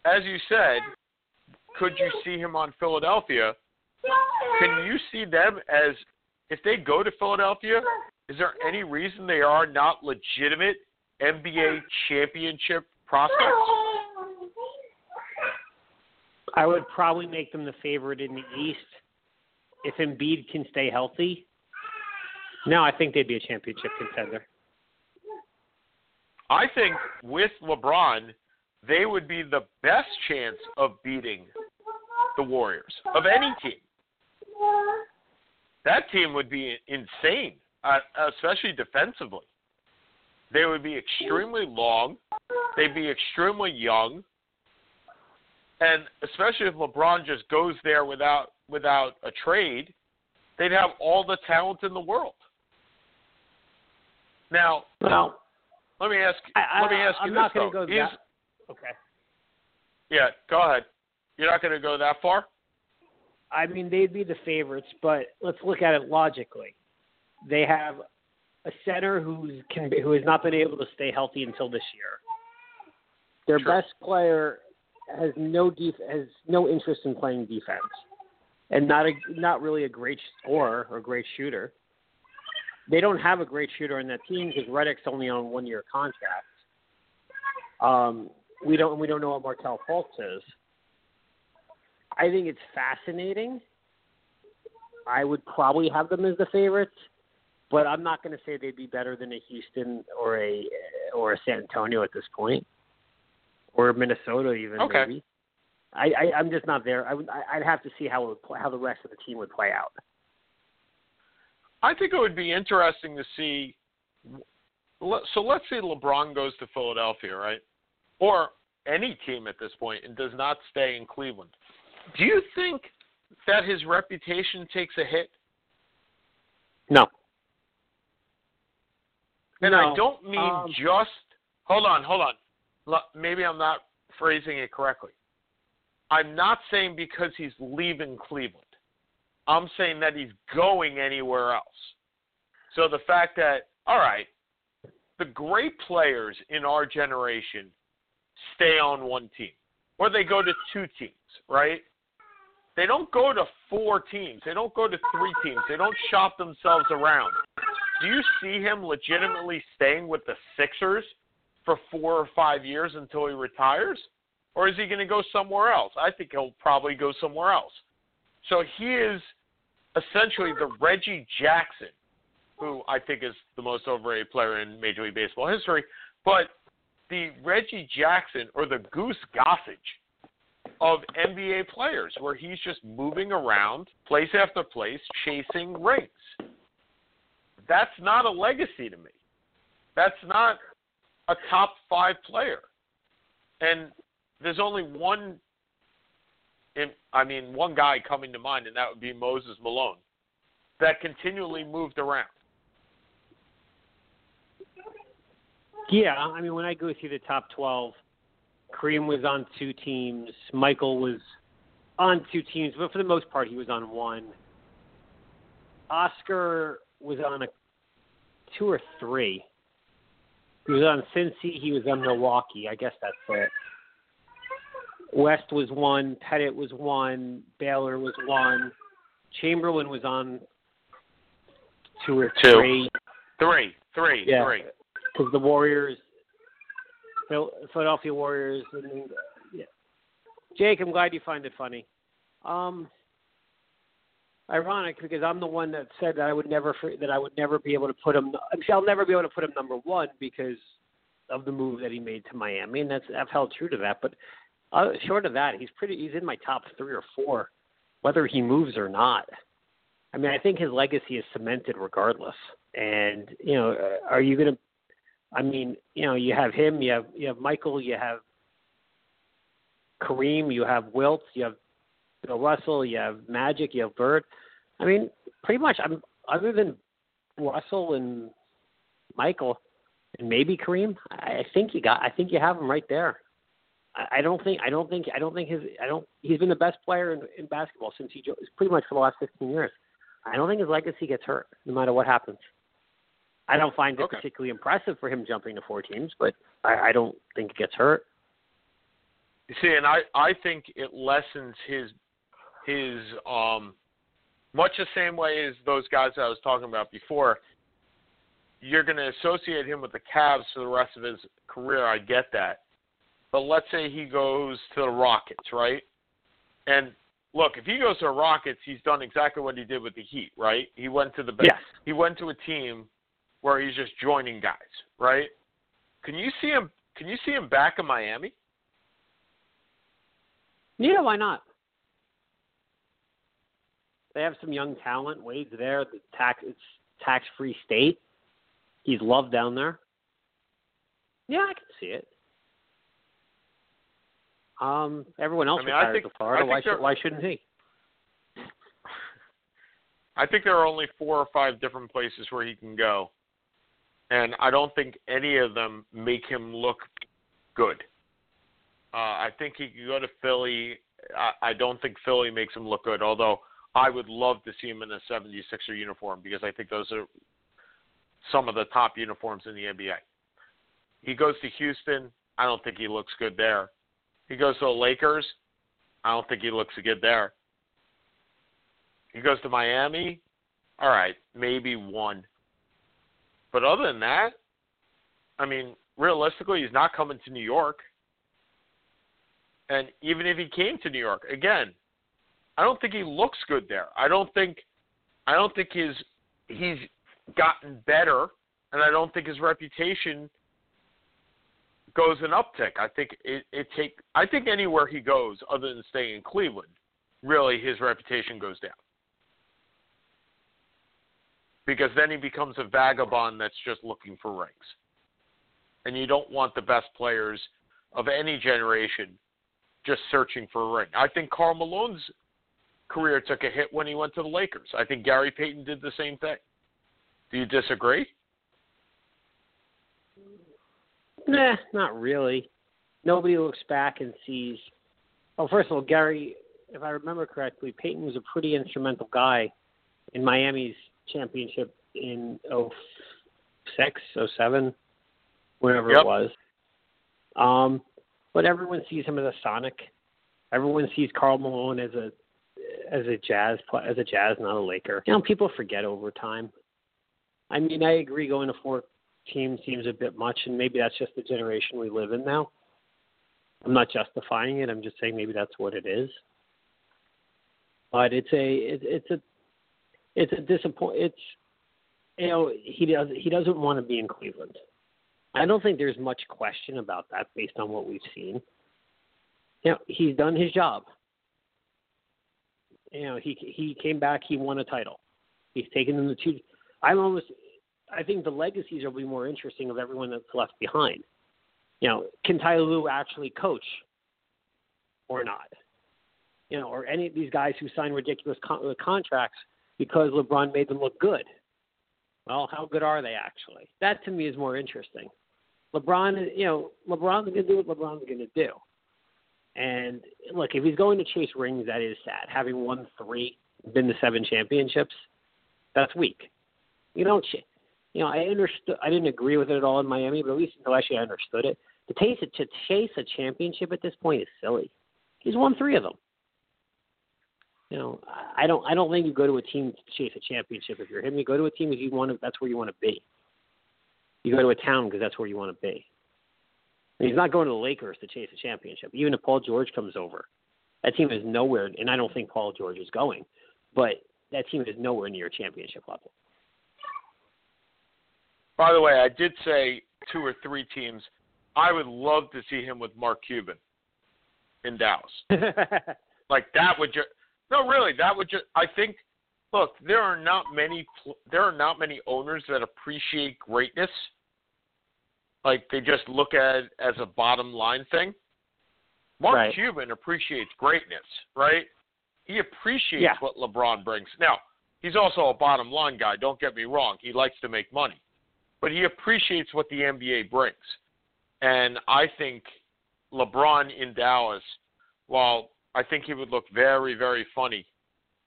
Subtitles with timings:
[0.05, 0.81] as you said,
[1.79, 3.53] could you see him on Philadelphia?
[4.59, 5.95] Can you see them as
[6.49, 7.81] if they go to Philadelphia?
[8.29, 10.77] Is there any reason they are not legitimate
[11.21, 13.39] NBA championship prospects?
[16.55, 18.79] I would probably make them the favorite in the East
[19.83, 21.47] if Embiid can stay healthy.
[22.65, 24.45] No, I think they'd be a championship contender.
[26.49, 28.33] I think with LeBron,
[28.87, 31.45] they would be the best chance of beating
[32.37, 33.79] the Warriors of any team.
[35.85, 37.53] That team would be insane,
[37.83, 37.99] uh,
[38.33, 39.45] especially defensively.
[40.53, 42.17] They would be extremely long.
[42.77, 44.23] They'd be extremely young,
[45.81, 49.93] and especially if LeBron just goes there without without a trade,
[50.57, 52.35] they'd have all the talent in the world.
[54.51, 55.39] Now, well,
[55.99, 56.37] let me ask.
[56.55, 57.85] I, let me ask I'm you not this going to though.
[57.87, 58.09] go Is,
[58.67, 58.71] that.
[58.71, 58.93] Okay.
[60.09, 60.85] yeah, go ahead.
[61.37, 62.45] You're not going to go that far.
[63.53, 66.75] I mean, they'd be the favorites, but let's look at it logically.
[67.49, 67.95] They have
[68.65, 71.83] a center who's can be, who has not been able to stay healthy until this
[71.93, 72.19] year.
[73.47, 73.81] Their Sure.
[73.81, 74.59] best player
[75.17, 77.81] has no def- has no interest in playing defense,
[78.69, 81.73] and not a not really a great scorer or great shooter.
[82.89, 85.83] They don't have a great shooter on that team because Redick's only on one year
[85.91, 86.45] contract.
[87.81, 88.29] Um,
[88.65, 90.41] we don't we don't know what Markelle Fultz is.
[92.17, 93.61] I think it's fascinating.
[95.07, 96.95] I would probably have them as the favorites,
[97.69, 100.63] but I'm not going to say they'd be better than a Houston or a
[101.13, 102.65] or a San Antonio at this point,
[103.73, 105.05] or Minnesota even Okay.
[105.07, 105.23] maybe.
[105.93, 107.07] I, I I'm just not there.
[107.07, 109.17] I would I'd have to see how it would play, how the rest of the
[109.25, 109.93] team would play out.
[111.81, 113.75] I think it would be interesting to see.
[115.01, 117.59] So let's say LeBron goes to Philadelphia, right?
[118.19, 118.51] Or
[118.87, 121.51] any team at this point and does not stay in Cleveland.
[122.17, 122.81] Do you think
[123.47, 125.29] that his reputation takes a hit?
[126.89, 127.07] No,
[129.61, 131.09] And I don't mean Um, just.
[131.63, 133.01] Hold on, hold on.
[133.15, 133.85] Maybe I'm not
[134.19, 135.11] phrasing it correctly.
[136.11, 138.65] I'm not saying because he's leaving Cleveland.
[139.47, 141.95] I'm saying that he's going anywhere else.
[142.75, 144.27] So the fact that, all right,
[145.19, 147.71] the great players in our generation
[148.55, 149.51] stay on one team,
[149.97, 151.13] or they go to two teams,
[151.47, 151.81] right?
[152.75, 154.41] They don't go to four teams.
[154.45, 155.61] They don't go to three teams.
[155.69, 157.31] They don't shop themselves around.
[158.01, 161.03] Do you see him legitimately staying with the Sixers
[161.63, 163.99] for four or five years until he retires?
[164.55, 165.93] Or is he going to go somewhere else?
[165.99, 167.71] I think he'll probably go somewhere else.
[168.49, 169.21] So he is
[169.95, 171.87] essentially the Reggie Jackson,
[172.57, 175.83] who I think is the most overrated player in Major League Baseball history,
[176.25, 176.49] but
[177.09, 179.77] the Reggie Jackson or the Goose Gossage
[180.81, 186.09] of NBA players, where he's just moving around place after place, chasing rings.
[187.67, 189.11] That's not a legacy to me.
[189.95, 190.57] That's not
[191.29, 192.59] a top five player.
[193.61, 193.91] And
[194.41, 195.39] there's only one
[197.13, 199.97] I mean, one guy coming to mind, and that would be Moses Malone,
[200.79, 202.27] that continually moved around.
[205.91, 207.93] Yeah, I mean, when I go through the top 12,
[208.73, 211.19] Kareem was on two teams, Michael was
[211.99, 214.25] on two teams, but for the most part, he was on one.
[215.89, 217.47] Oscar was on a
[218.57, 219.43] two or three.
[220.65, 222.67] He was on Cincy, he was on Milwaukee.
[222.69, 223.49] I guess that's it.
[225.11, 228.71] West was one, Pettit was one, Baylor was one,
[229.41, 230.39] Chamberlain was on
[232.05, 232.53] two or Two.
[232.53, 232.89] three.
[233.39, 234.43] Three, three, Yeah.
[234.45, 234.63] three.
[235.13, 235.97] because the Warriors,
[237.71, 239.09] Philadelphia Warriors, and
[239.53, 239.65] yeah.
[240.57, 241.85] Jake, I'm glad you find it funny.
[242.45, 242.87] Um,
[244.49, 247.59] ironic because I'm the one that said that I would never that I would never
[247.59, 248.33] be able to put him.
[248.71, 250.57] I'll never be able to put him number one because
[251.29, 253.99] of the move that he made to Miami, and that's I've held true to that.
[254.01, 254.13] But
[254.71, 255.97] uh, short of that, he's pretty.
[255.97, 257.49] He's in my top three or four,
[258.01, 259.27] whether he moves or not.
[260.13, 262.35] I mean, I think his legacy is cemented regardless.
[262.75, 264.57] And you know, uh, are you going to
[265.35, 268.19] I mean, you know, you have him, you have you have Michael, you have
[270.01, 271.55] Kareem, you have Wilt, you have
[272.25, 274.23] Bill Russell, you have Magic, you have Bird.
[274.79, 275.09] I mean,
[275.43, 275.77] pretty much.
[275.83, 276.75] I'm other than
[277.37, 278.29] Russell and
[279.15, 279.59] Michael,
[280.19, 280.95] and maybe Kareem.
[281.11, 282.01] I think you got.
[282.01, 283.19] I think you have him right there.
[284.11, 284.59] I don't think.
[284.65, 285.05] I don't think.
[285.13, 285.61] I don't think his.
[285.81, 286.05] I don't.
[286.21, 288.23] He's been the best player in, in basketball since he
[288.57, 289.71] pretty much for the last 15 years.
[290.25, 292.37] I don't think his legacy gets hurt no matter what happens.
[293.47, 294.17] I don't find it Okay.
[294.17, 296.33] particularly impressive for him jumping to four teams, but
[296.63, 298.05] I, I don't think it gets hurt.
[299.49, 301.91] You see, and I I think it lessens his
[302.65, 303.73] his um
[304.53, 307.39] much the same way as those guys I was talking about before.
[308.61, 311.85] You're going to associate him with the Cavs for the rest of his career.
[311.85, 312.61] I get that,
[313.33, 315.83] but let's say he goes to the Rockets, right?
[316.67, 316.93] And
[317.33, 320.03] look, if he goes to the Rockets, he's done exactly what he did with the
[320.03, 320.69] Heat, right?
[320.75, 321.59] He went to the Yes.
[321.85, 322.85] he went to a team
[323.43, 324.55] where he's just joining guys,
[324.97, 325.27] right?
[326.03, 326.71] Can you see him?
[326.95, 328.33] Can you see him back in Miami?
[330.79, 331.43] Yeah, why not?
[334.15, 335.21] They have some young talent.
[335.21, 335.83] Wade's there.
[335.83, 336.57] The tax it's
[337.03, 337.99] tax free state.
[338.83, 339.79] He's loved down there.
[341.27, 342.07] Yeah, I can see it.
[344.61, 346.45] Um, everyone else I mean, I think- to Florida.
[346.45, 347.41] Why, should, why shouldn't he?
[350.15, 353.11] I think there are only four or five different places where he can go,
[354.13, 356.77] and I don't think any of them make him look
[357.55, 357.83] good.
[358.93, 360.77] Uh, I think he could go to Philly.
[361.17, 363.39] I, I don't think Philly makes him look good, although
[363.73, 367.05] I would love to see him in a 76er uniform because I think those are
[368.31, 369.95] some of the top uniforms in the NBA.
[371.01, 372.11] He goes to Houston.
[372.37, 373.71] I don't think he looks good there.
[374.29, 375.25] He goes to the Lakers.
[376.03, 377.33] I don't think he looks good there.
[379.11, 380.21] He goes to Miami.
[380.77, 382.23] All right, maybe one.
[383.53, 384.31] But other than that,
[385.39, 387.79] I mean, realistically, he's not coming to New York.
[389.69, 391.73] And even if he came to New York, again,
[392.57, 393.87] I don't think he looks good there.
[393.97, 394.57] I don't think
[395.25, 395.95] I don't think his
[396.47, 396.77] he's
[397.37, 398.27] gotten better
[398.73, 400.29] and I don't think his reputation
[401.95, 402.71] goes an uptick.
[402.77, 406.73] I think it, it take I think anywhere he goes other than staying in Cleveland,
[407.23, 408.71] really his reputation goes down.
[411.65, 414.51] Because then he becomes a vagabond that's just looking for rings.
[415.85, 417.39] And you don't want the best players
[417.93, 419.09] of any generation
[419.85, 420.89] just searching for a ring.
[420.95, 422.01] I think Karl Malone's
[422.89, 424.69] career took a hit when he went to the Lakers.
[424.77, 426.35] I think Gary Payton did the same thing.
[427.31, 428.05] Do you disagree?
[431.27, 432.49] Nah, not really.
[433.03, 434.57] Nobody looks back and sees.
[435.37, 436.35] Well, first of all, Gary,
[436.69, 439.51] if I remember correctly, Payton was a pretty instrumental guy
[440.13, 440.75] in Miami's
[441.11, 444.01] championship in 06,
[444.37, 444.73] 07,
[445.59, 445.99] whenever Yep.
[446.01, 446.31] it was.
[447.35, 447.81] Um,
[448.33, 449.77] but everyone sees him as a Sonic.
[450.51, 452.11] Everyone sees Karl Malone as a
[452.91, 455.03] as a jazz as a jazz, not a Laker.
[455.07, 456.51] You know, people forget over time.
[457.49, 458.27] I mean, I agree.
[458.27, 458.83] Going to four
[459.31, 462.49] teams seems a bit much, and maybe that's just the generation we live in now.
[463.65, 464.69] I'm not justifying it.
[464.69, 466.09] I'm just saying maybe that's what it is.
[467.91, 469.21] But it's a it, it's a
[470.15, 470.97] it's a disappoint.
[470.97, 471.15] It's
[472.17, 474.57] you know he does he doesn't want to be in Cleveland.
[475.35, 478.41] I don't think there's much question about that based on what we've seen.
[479.63, 480.83] You know, he's done his job.
[482.91, 484.99] You know, he he came back, he won a title.
[485.53, 486.39] He's taken them two.
[486.81, 487.25] I'm almost.
[487.91, 491.03] I think the legacies will be more interesting of everyone that's left behind.
[491.79, 492.57] You know, can Ty
[492.89, 493.65] actually coach
[495.09, 495.47] or not?
[496.49, 499.37] You know, or any of these guys who sign ridiculous con- uh, contracts
[499.83, 501.25] because LeBron made them look good.
[502.25, 503.67] Well, how good are they actually?
[503.81, 505.09] That to me is more interesting.
[505.75, 508.49] LeBron, you know, LeBron's going to do what LeBron's going to do.
[509.57, 509.99] And
[510.33, 512.29] look, if he's going to chase rings, that is sad.
[512.29, 513.37] Having won three,
[513.73, 514.95] been to seven championships,
[515.75, 516.31] that's weak.
[516.95, 517.25] You don't,
[517.93, 518.77] you know, I understood.
[518.81, 521.01] I didn't agree with it at all in Miami, but at least until actually I
[521.01, 521.57] understood it.
[521.89, 524.71] To chase a, to chase a championship at this point is silly.
[525.19, 525.93] He's won three of them.
[527.73, 527.99] You know,
[528.37, 528.63] I- don't.
[528.67, 530.79] I don't think you go to a team to chase a championship.
[530.79, 532.19] If you're him, you go to a team if you want to.
[532.21, 533.01] That's where you want to be.
[534.23, 535.83] You go to a town because that's where you want to be.
[536.99, 538.91] And he's not going to the Lakers to chase a championship.
[538.93, 540.25] Even if Paul George comes over,
[540.83, 541.71] that team is nowhere.
[541.79, 543.25] And I don't think Paul George is going,
[543.73, 546.11] but that team is nowhere near a championship level.
[548.55, 551.01] By the way, I did say two or three teams.
[551.55, 553.57] I would love to see him with Mark Cuban
[554.63, 555.11] in Dallas.
[556.29, 557.09] Like that would just
[557.51, 558.45] no, really, that would just.
[558.55, 558.95] I think.
[559.51, 560.85] Look, there are not many.
[561.31, 563.89] There are not many owners that appreciate greatness.
[565.45, 568.13] Like they just look at it as a bottom line thing.
[569.19, 569.53] Mark Right.
[569.53, 571.65] Cuban appreciates greatness, right?
[572.25, 573.17] He appreciates Yeah.
[573.19, 574.09] what LeBron brings.
[574.19, 574.39] Now,
[574.81, 576.15] he's also a bottom line guy.
[576.15, 576.97] Don't get me wrong.
[576.99, 578.01] He likes to make money,
[578.59, 580.55] but he appreciates what the NBA brings.
[581.41, 582.43] And I think
[583.13, 584.43] LeBron in Dallas,
[585.07, 587.65] while I think he would look very, very funny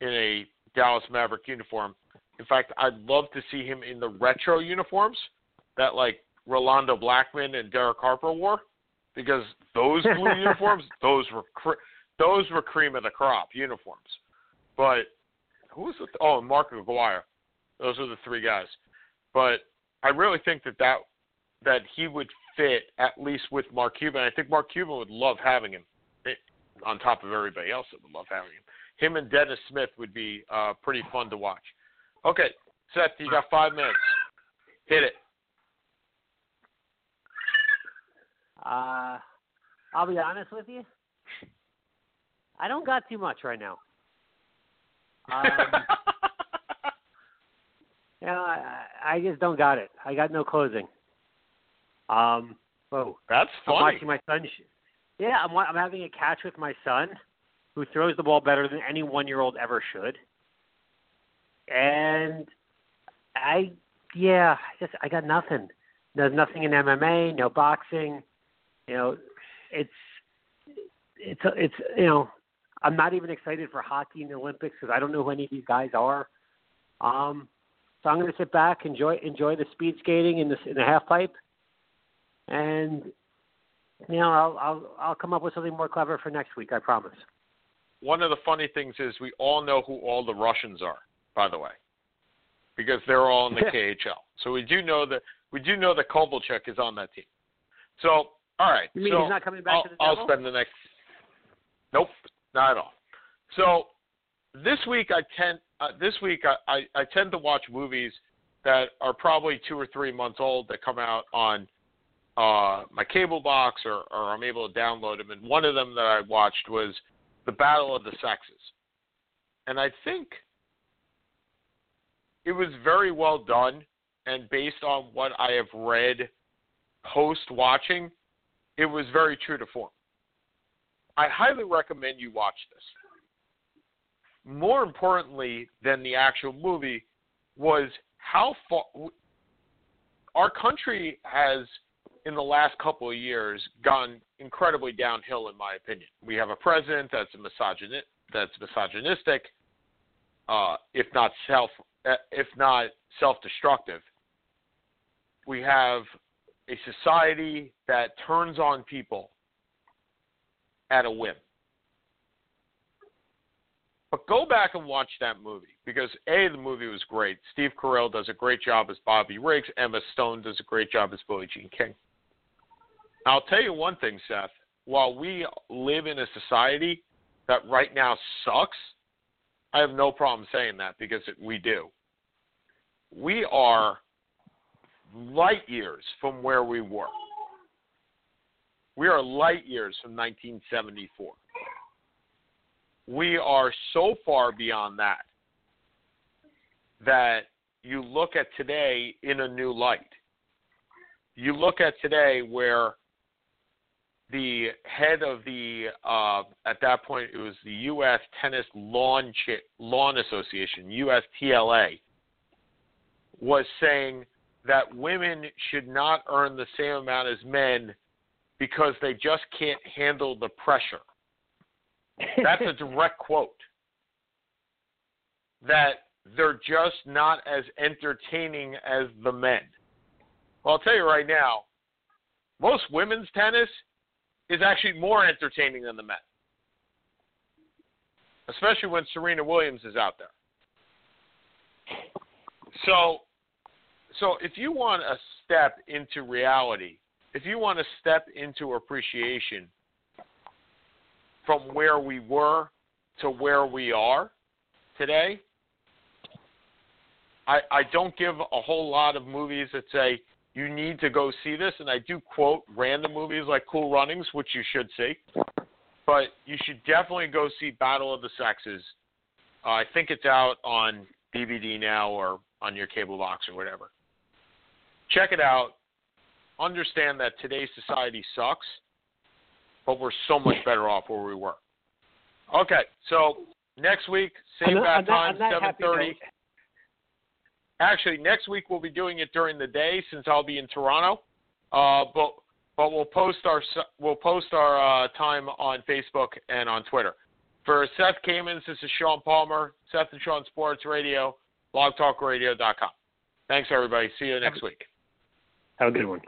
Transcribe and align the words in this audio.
in 0.00 0.08
a 0.08 0.46
Dallas 0.74 1.04
Maverick 1.10 1.46
uniform. 1.46 1.94
In 2.38 2.44
fact, 2.44 2.72
I'd 2.76 2.98
love 3.06 3.26
to 3.32 3.40
see 3.50 3.64
him 3.64 3.82
in 3.82 4.00
the 4.00 4.08
retro 4.08 4.58
uniforms 4.58 5.16
that 5.76 5.94
like 5.94 6.20
Rolando 6.46 6.96
Blackman 6.96 7.54
and 7.54 7.72
Derek 7.72 7.98
Harper 7.98 8.32
wore, 8.32 8.60
because 9.14 9.44
those 9.74 10.02
blue 10.16 10.34
uniforms, 10.34 10.84
those 11.00 11.24
were 11.32 11.42
cr- 11.54 11.80
those 12.18 12.44
were 12.50 12.62
cream 12.62 12.96
of 12.96 13.04
the 13.04 13.10
crop 13.10 13.48
uniforms. 13.54 14.08
But 14.76 15.06
who 15.70 15.82
was 15.82 15.94
the 15.98 16.06
oh 16.20 16.40
Mark 16.40 16.68
Aguirre, 16.72 17.24
those 17.78 17.98
are 17.98 18.06
the 18.06 18.16
three 18.24 18.42
guys. 18.42 18.66
But 19.32 19.60
I 20.02 20.08
really 20.08 20.38
think 20.44 20.62
that 20.64 20.78
that 20.78 20.96
that 21.64 21.82
he 21.94 22.06
would 22.06 22.28
fit 22.56 22.84
at 22.98 23.12
least 23.18 23.44
with 23.50 23.66
Mark 23.72 23.98
Cuban. 23.98 24.22
I 24.22 24.30
think 24.30 24.50
Mark 24.50 24.70
Cuban 24.70 24.96
would 24.98 25.10
love 25.10 25.36
having 25.42 25.72
him 25.72 25.84
on 26.84 26.98
top 26.98 27.24
of 27.24 27.32
everybody 27.32 27.70
else 27.70 27.86
that 27.92 28.02
would 28.02 28.12
love 28.12 28.26
having 28.28 28.50
him. 28.50 28.62
him 28.96 29.16
and 29.16 29.30
Dennis 29.30 29.58
Smith 29.68 29.90
would 29.98 30.12
be 30.12 30.42
uh, 30.50 30.72
pretty 30.82 31.02
fun 31.12 31.30
to 31.30 31.36
watch. 31.36 31.62
Okay, 32.24 32.48
Seth, 32.94 33.12
you 33.18 33.30
got 33.30 33.44
five 33.50 33.72
minutes. 33.72 33.98
Hit 34.86 35.02
it. 35.02 35.12
Uh, 38.64 39.18
I'll 39.94 40.06
be 40.06 40.18
honest 40.18 40.50
with 40.52 40.68
you. 40.68 40.84
I 42.58 42.68
don't 42.68 42.86
got 42.86 43.04
too 43.08 43.18
much 43.18 43.44
right 43.44 43.58
now. 43.58 43.78
Um, 45.32 45.48
you 48.20 48.26
know, 48.26 48.44
I, 48.44 48.84
I 49.04 49.20
just 49.20 49.40
don't 49.40 49.58
got 49.58 49.78
it. 49.78 49.90
I 50.04 50.14
got 50.14 50.32
no 50.32 50.42
closing. 50.42 50.88
Um, 52.08 52.56
oh, 52.92 53.18
That's 53.28 53.50
funny. 53.64 53.78
I'm 53.78 53.82
watching 53.82 54.08
my 54.08 54.20
son. 54.26 54.44
Sh- 54.44 54.62
yeah, 55.18 55.38
I'm 55.42 55.56
I'm 55.56 55.74
having 55.74 56.02
a 56.02 56.08
catch 56.08 56.40
with 56.44 56.58
my 56.58 56.74
son, 56.84 57.08
who 57.74 57.84
throws 57.92 58.16
the 58.16 58.22
ball 58.22 58.40
better 58.40 58.68
than 58.68 58.80
any 58.88 59.02
one 59.02 59.28
year 59.28 59.40
old 59.40 59.56
ever 59.56 59.82
should. 59.92 60.18
And 61.68 62.46
I, 63.36 63.72
yeah, 64.14 64.54
I 64.54 64.84
just 64.84 64.94
I 65.02 65.08
got 65.08 65.24
nothing. 65.24 65.68
There's 66.14 66.34
nothing 66.34 66.64
in 66.64 66.70
MMA, 66.70 67.36
no 67.36 67.50
boxing. 67.50 68.22
You 68.88 68.94
know, 68.94 69.16
it's 69.70 69.90
it's 71.18 71.40
it's 71.44 71.74
you 71.96 72.06
know, 72.06 72.30
I'm 72.82 72.96
not 72.96 73.14
even 73.14 73.30
excited 73.30 73.70
for 73.70 73.82
hockey 73.82 74.22
in 74.22 74.28
the 74.28 74.34
Olympics 74.34 74.76
because 74.80 74.94
I 74.94 74.98
don't 74.98 75.12
know 75.12 75.22
who 75.22 75.30
any 75.30 75.44
of 75.44 75.50
these 75.50 75.64
guys 75.66 75.90
are. 75.94 76.28
Um, 77.00 77.48
so 78.02 78.10
I'm 78.10 78.20
going 78.20 78.30
to 78.30 78.38
sit 78.38 78.52
back, 78.52 78.86
enjoy 78.86 79.18
enjoy 79.22 79.56
the 79.56 79.66
speed 79.72 79.96
skating 79.98 80.38
in 80.38 80.48
the 80.48 80.56
in 80.66 80.74
the 80.74 80.84
half 80.84 81.06
pipe, 81.06 81.34
and 82.48 83.02
you 84.08 84.16
know 84.16 84.30
I'll 84.30 84.58
I'll 84.58 84.90
I'll 84.98 85.14
come 85.14 85.32
up 85.32 85.42
with 85.42 85.54
something 85.54 85.76
more 85.76 85.88
clever 85.88 86.18
for 86.22 86.30
next 86.30 86.56
week. 86.56 86.72
I 86.72 86.78
promise. 86.78 87.14
One 88.00 88.22
of 88.22 88.30
the 88.30 88.36
funny 88.44 88.68
things 88.74 88.94
is 88.98 89.14
we 89.20 89.32
all 89.38 89.64
know 89.64 89.82
who 89.86 89.94
all 90.00 90.24
the 90.24 90.34
Russians 90.34 90.82
are, 90.82 90.98
by 91.34 91.48
the 91.48 91.58
way, 91.58 91.70
because 92.76 93.00
they're 93.06 93.30
all 93.30 93.48
in 93.48 93.54
the 93.54 93.60
KHL. 93.74 94.20
So 94.44 94.52
we 94.52 94.62
do 94.62 94.82
know 94.82 95.06
that 95.06 95.22
we 95.52 95.60
do 95.60 95.76
know 95.76 95.94
that 95.94 96.08
Kovalchuk 96.10 96.68
is 96.68 96.78
on 96.78 96.94
that 96.96 97.12
team. 97.14 97.24
So 98.02 98.28
all 98.58 98.70
right. 98.70 98.88
You 98.94 99.02
mean 99.02 99.12
so 99.12 99.22
he's 99.22 99.30
not 99.30 99.44
coming 99.44 99.62
back 99.62 99.74
I'll, 99.74 99.82
to 99.84 99.88
the 99.88 99.96
I'll 100.00 100.26
spend 100.26 100.44
the 100.44 100.50
next. 100.50 100.70
Nope, 101.92 102.08
not 102.54 102.72
at 102.72 102.76
all. 102.76 102.92
So 103.56 103.86
this 104.64 104.78
week 104.88 105.08
I 105.10 105.22
tend 105.40 105.58
uh, 105.80 105.88
this 106.00 106.14
week 106.22 106.42
I, 106.44 106.80
I, 106.94 107.00
I 107.00 107.04
tend 107.12 107.32
to 107.32 107.38
watch 107.38 107.62
movies 107.70 108.12
that 108.64 108.88
are 109.00 109.14
probably 109.14 109.60
two 109.68 109.78
or 109.78 109.86
three 109.92 110.12
months 110.12 110.38
old 110.40 110.66
that 110.68 110.82
come 110.82 110.98
out 110.98 111.24
on 111.32 111.68
uh, 112.36 112.82
my 112.92 113.04
cable 113.04 113.40
box 113.40 113.82
or, 113.84 114.04
or 114.10 114.30
I'm 114.30 114.42
able 114.42 114.68
to 114.68 114.78
download 114.78 115.18
them. 115.18 115.30
And 115.30 115.42
one 115.42 115.64
of 115.64 115.74
them 115.74 115.94
that 115.94 116.04
I 116.04 116.20
watched 116.20 116.68
was 116.68 116.94
The 117.46 117.52
Battle 117.52 117.94
of 117.96 118.04
the 118.04 118.12
Sexes, 118.20 118.60
and 119.66 119.80
I 119.80 119.90
think 120.04 120.28
it 122.44 122.52
was 122.52 122.68
very 122.84 123.10
well 123.10 123.38
done. 123.38 123.84
And 124.26 124.50
based 124.50 124.82
on 124.82 125.04
what 125.12 125.32
I 125.38 125.52
have 125.52 125.66
read 125.72 126.28
post 127.04 127.48
watching, 127.50 128.10
it 128.76 128.86
was 128.86 129.06
very 129.12 129.36
true 129.36 129.56
to 129.56 129.66
form. 129.72 129.90
I 131.16 131.28
highly 131.28 131.64
recommend 131.64 132.20
you 132.20 132.30
watch 132.32 132.56
this. 132.72 132.82
More 134.44 134.82
importantly 134.82 135.68
than 135.82 136.02
the 136.02 136.14
actual 136.14 136.52
movie 136.52 137.04
was 137.56 137.88
how 138.18 138.54
far 138.68 138.84
our 140.34 140.50
country 140.50 141.18
has, 141.22 141.66
in 142.26 142.34
the 142.34 142.42
last 142.42 142.76
couple 142.78 143.08
of 143.08 143.16
years, 143.16 143.62
gone 143.84 144.20
incredibly 144.40 144.90
downhill, 144.90 145.48
in 145.48 145.56
my 145.56 145.76
opinion. 145.76 146.08
We 146.24 146.34
have 146.34 146.50
a 146.50 146.56
president 146.56 147.08
that's 147.12 147.32
a 147.34 147.38
misogynist, 147.38 148.06
that's 148.32 148.50
misogynistic, 148.60 149.44
uh, 150.48 150.76
if 150.92 151.06
not 151.14 151.30
self, 151.46 151.70
uh, 152.04 152.14
if 152.32 152.48
not 152.56 152.88
self-destructive. 153.20 154.00
We 155.46 155.62
have 155.62 156.02
a 156.68 156.76
society 156.92 157.72
that 157.86 158.10
turns 158.26 158.58
on 158.58 158.82
people 158.82 159.30
at 160.90 161.04
a 161.04 161.10
whim. 161.10 161.36
But 164.10 164.26
go 164.26 164.46
back 164.46 164.74
and 164.74 164.84
watch 164.84 165.10
that 165.20 165.40
movie 165.42 165.76
because 165.84 166.10
A, 166.26 166.48
the 166.48 166.58
movie 166.58 166.86
was 166.88 167.04
great. 167.08 167.38
Steve 167.52 167.70
Carell 167.80 168.10
does 168.10 168.28
a 168.28 168.32
great 168.32 168.60
job 168.62 168.88
as 168.90 168.96
Bobby 169.04 169.38
Riggs. 169.38 169.68
Emma 169.76 170.00
Stone 170.12 170.42
does 170.42 170.58
a 170.58 170.64
great 170.64 170.90
job 170.90 171.12
as 171.12 171.20
Billie 171.28 171.48
Jean 171.52 171.68
King. 171.76 171.94
I'll 173.26 173.42
tell 173.42 173.60
you 173.60 173.72
one 173.72 173.96
thing, 173.96 174.20
Seth. 174.28 174.50
While 174.84 175.16
we 175.16 175.44
live 175.68 176.06
in 176.06 176.20
a 176.20 176.26
society 176.32 177.02
that 177.48 177.66
right 177.68 177.92
now 177.92 178.16
sucks, 178.44 178.76
I 179.72 179.80
have 179.80 179.90
no 179.90 180.12
problem 180.12 180.46
saying 180.52 180.76
that 180.78 180.94
because 180.98 181.22
we 181.42 181.58
do. 181.58 181.88
We 183.14 183.44
are 183.50 183.98
light 185.12 185.68
years 185.68 186.04
from 186.20 186.40
where 186.40 186.62
we 186.62 186.80
were. 186.80 187.06
We 188.94 189.08
are 189.08 189.20
light 189.20 189.66
years 189.66 189.96
from 190.00 190.12
1974. 190.12 191.32
We 193.08 193.36
are 193.36 193.72
so 193.92 194.14
far 194.24 194.52
beyond 194.52 194.98
that 195.00 195.18
that 197.04 197.40
you 197.82 198.02
look 198.02 198.36
at 198.36 198.46
today 198.56 199.16
in 199.22 199.40
a 199.40 199.48
new 199.48 199.72
light. 199.72 200.00
You 201.34 201.54
look 201.54 201.80
at 201.80 201.94
today 202.00 202.42
where 202.42 202.94
the 204.30 204.68
head 204.84 205.22
of 205.22 205.44
the 205.44 205.86
uh, 206.04 206.42
at 206.64 206.80
that 206.80 207.04
point 207.04 207.30
it 207.32 207.38
was 207.38 207.54
the 207.64 207.72
U.S. 207.72 208.20
Tennis 208.40 208.66
Lawn 208.74 209.32
Ch- 209.32 209.62
Lawn 209.78 210.18
Association 210.18 210.88
(USTLA) 210.88 212.00
was 213.38 213.64
saying 213.80 214.24
that 214.66 214.94
women 214.94 215.44
should 215.70 215.86
not 215.86 216.22
earn 216.28 216.56
the 216.56 216.66
same 216.76 216.96
amount 216.96 217.28
as 217.28 217.38
men 217.44 217.94
because 218.58 218.94
they 219.00 219.12
just 219.14 219.42
can't 219.56 219.80
handle 219.94 220.36
the 220.36 220.48
pressure. 220.48 221.02
That's 222.42 222.62
a 222.66 222.72
direct 222.78 223.18
quote. 223.18 223.50
That 225.66 226.06
they're 226.36 226.60
just 226.66 226.96
not 227.04 227.40
as 227.46 227.64
entertaining 227.78 228.74
as 228.76 229.06
the 229.22 229.32
men. 229.32 229.60
Well, 230.64 230.74
I'll 230.74 230.80
tell 230.80 230.96
you 230.96 231.04
right 231.04 231.26
now, 231.26 231.62
most 232.60 232.84
women's 232.90 233.28
tennis 233.34 233.68
is 234.48 234.60
actually 234.64 234.98
more 234.98 235.26
entertaining 235.26 235.82
than 235.82 235.96
the 235.96 236.02
men. 236.02 236.16
Especially 238.48 238.88
when 238.88 239.04
Serena 239.12 239.42
Williams 239.42 239.80
is 239.84 239.96
out 239.96 240.14
there. 240.18 240.28
So 242.84 243.18
so 244.20 244.36
if 244.40 244.52
you 244.56 244.72
want 244.72 245.02
a 245.02 245.16
step 245.44 245.76
into 245.88 246.22
reality, 246.22 246.96
if 247.34 247.44
you 247.44 247.58
want 247.58 247.78
to 247.78 247.84
step 248.00 248.26
into 248.34 248.74
appreciation 248.74 249.68
from 251.44 251.62
where 251.74 251.98
we 251.98 252.20
were 252.20 252.68
to 253.20 253.30
where 253.30 253.66
we 253.66 253.92
are 253.92 254.30
today, 254.96 255.40
I, 257.46 257.58
I 257.70 257.82
don't 257.92 258.16
give 258.16 258.36
a 258.40 258.60
whole 258.60 258.90
lot 258.90 259.16
of 259.16 259.26
movies 259.26 259.68
that 259.72 259.84
say 259.92 260.20
you 260.56 260.70
need 260.70 260.98
to 261.00 261.10
go 261.10 261.30
see 261.44 261.54
this, 261.54 261.74
and 261.80 261.90
I 261.90 261.98
do 262.08 262.18
quote 262.34 262.62
random 262.74 263.12
movies 263.12 263.44
like 263.46 263.64
Cool 263.70 263.92
Runnings, 263.92 264.26
which 264.32 264.48
you 264.54 264.62
should 264.72 264.88
see, 264.96 265.12
but 266.06 266.28
you 266.46 266.56
should 266.64 266.82
definitely 266.84 267.26
go 267.26 267.50
see 267.60 267.72
Battle 267.72 268.12
of 268.12 268.22
the 268.22 268.30
Sexes. 268.38 268.82
Uh, 269.64 269.68
I 269.68 269.84
think 269.92 270.08
it's 270.08 270.24
out 270.24 270.54
on 270.64 271.06
DVD 271.34 271.78
now 271.78 272.08
or 272.10 272.40
on 272.62 272.74
your 272.74 272.86
cable 272.86 273.18
box 273.18 273.46
or 273.50 273.54
whatever. 273.54 273.90
Check 275.10 275.30
it 275.32 275.40
out. 275.40 275.72
Understand 276.58 277.20
that 277.20 277.32
today's 277.42 277.68
society 277.74 278.24
sucks, 278.34 278.66
but 279.84 280.00
we're 280.00 280.10
so 280.26 280.38
much 280.38 280.56
better 280.64 280.88
off 280.88 281.04
where 281.08 281.22
we 281.22 281.34
were. 281.34 281.56
Okay, 282.54 282.82
so 283.10 283.40
next 283.76 284.08
week, 284.08 284.32
same 284.64 284.78
On 284.78 284.82
that- 284.84 285.06
bad 285.06 285.12
on 285.12 285.38
that- 285.38 285.50
time, 285.50 285.60
seven 285.60 285.74
thirty. 285.78 286.18
Actually, 287.80 288.18
next 288.18 288.48
week 288.48 288.70
we'll 288.70 288.80
be 288.80 288.90
doing 288.90 289.18
it 289.18 289.32
during 289.32 289.58
the 289.58 289.66
day 289.66 290.02
since 290.10 290.24
I'll 290.26 290.44
be 290.44 290.58
in 290.58 290.66
Toronto. 290.68 291.22
Uh, 291.72 292.10
but 292.14 292.34
but 292.76 292.92
we'll 292.92 293.04
post 293.04 293.38
our 293.44 293.62
we'll 293.98 294.16
post 294.16 294.46
our 294.52 295.04
uh, 295.04 295.08
time 295.08 295.48
on 295.48 295.82
Facebook 295.88 296.28
and 296.48 296.68
on 296.68 296.84
Twitter. 296.84 297.14
For 297.64 297.86
Seth 297.96 298.16
Kamens, 298.26 298.64
this 298.66 298.78
is 298.82 298.90
Sean 298.98 299.20
Palmer, 299.22 299.74
Seth 299.90 300.06
and 300.12 300.20
Sean 300.22 300.44
Sports 300.46 300.84
Radio, 300.84 301.36
blogtalkradio.com. 301.74 302.90
Thanks 303.48 303.68
everybody. 303.72 304.08
See 304.18 304.26
you 304.26 304.38
next 304.38 304.62
week. 304.62 304.84
Have 305.76 305.88
a 305.88 305.90
good 305.90 306.06
one. 306.06 306.20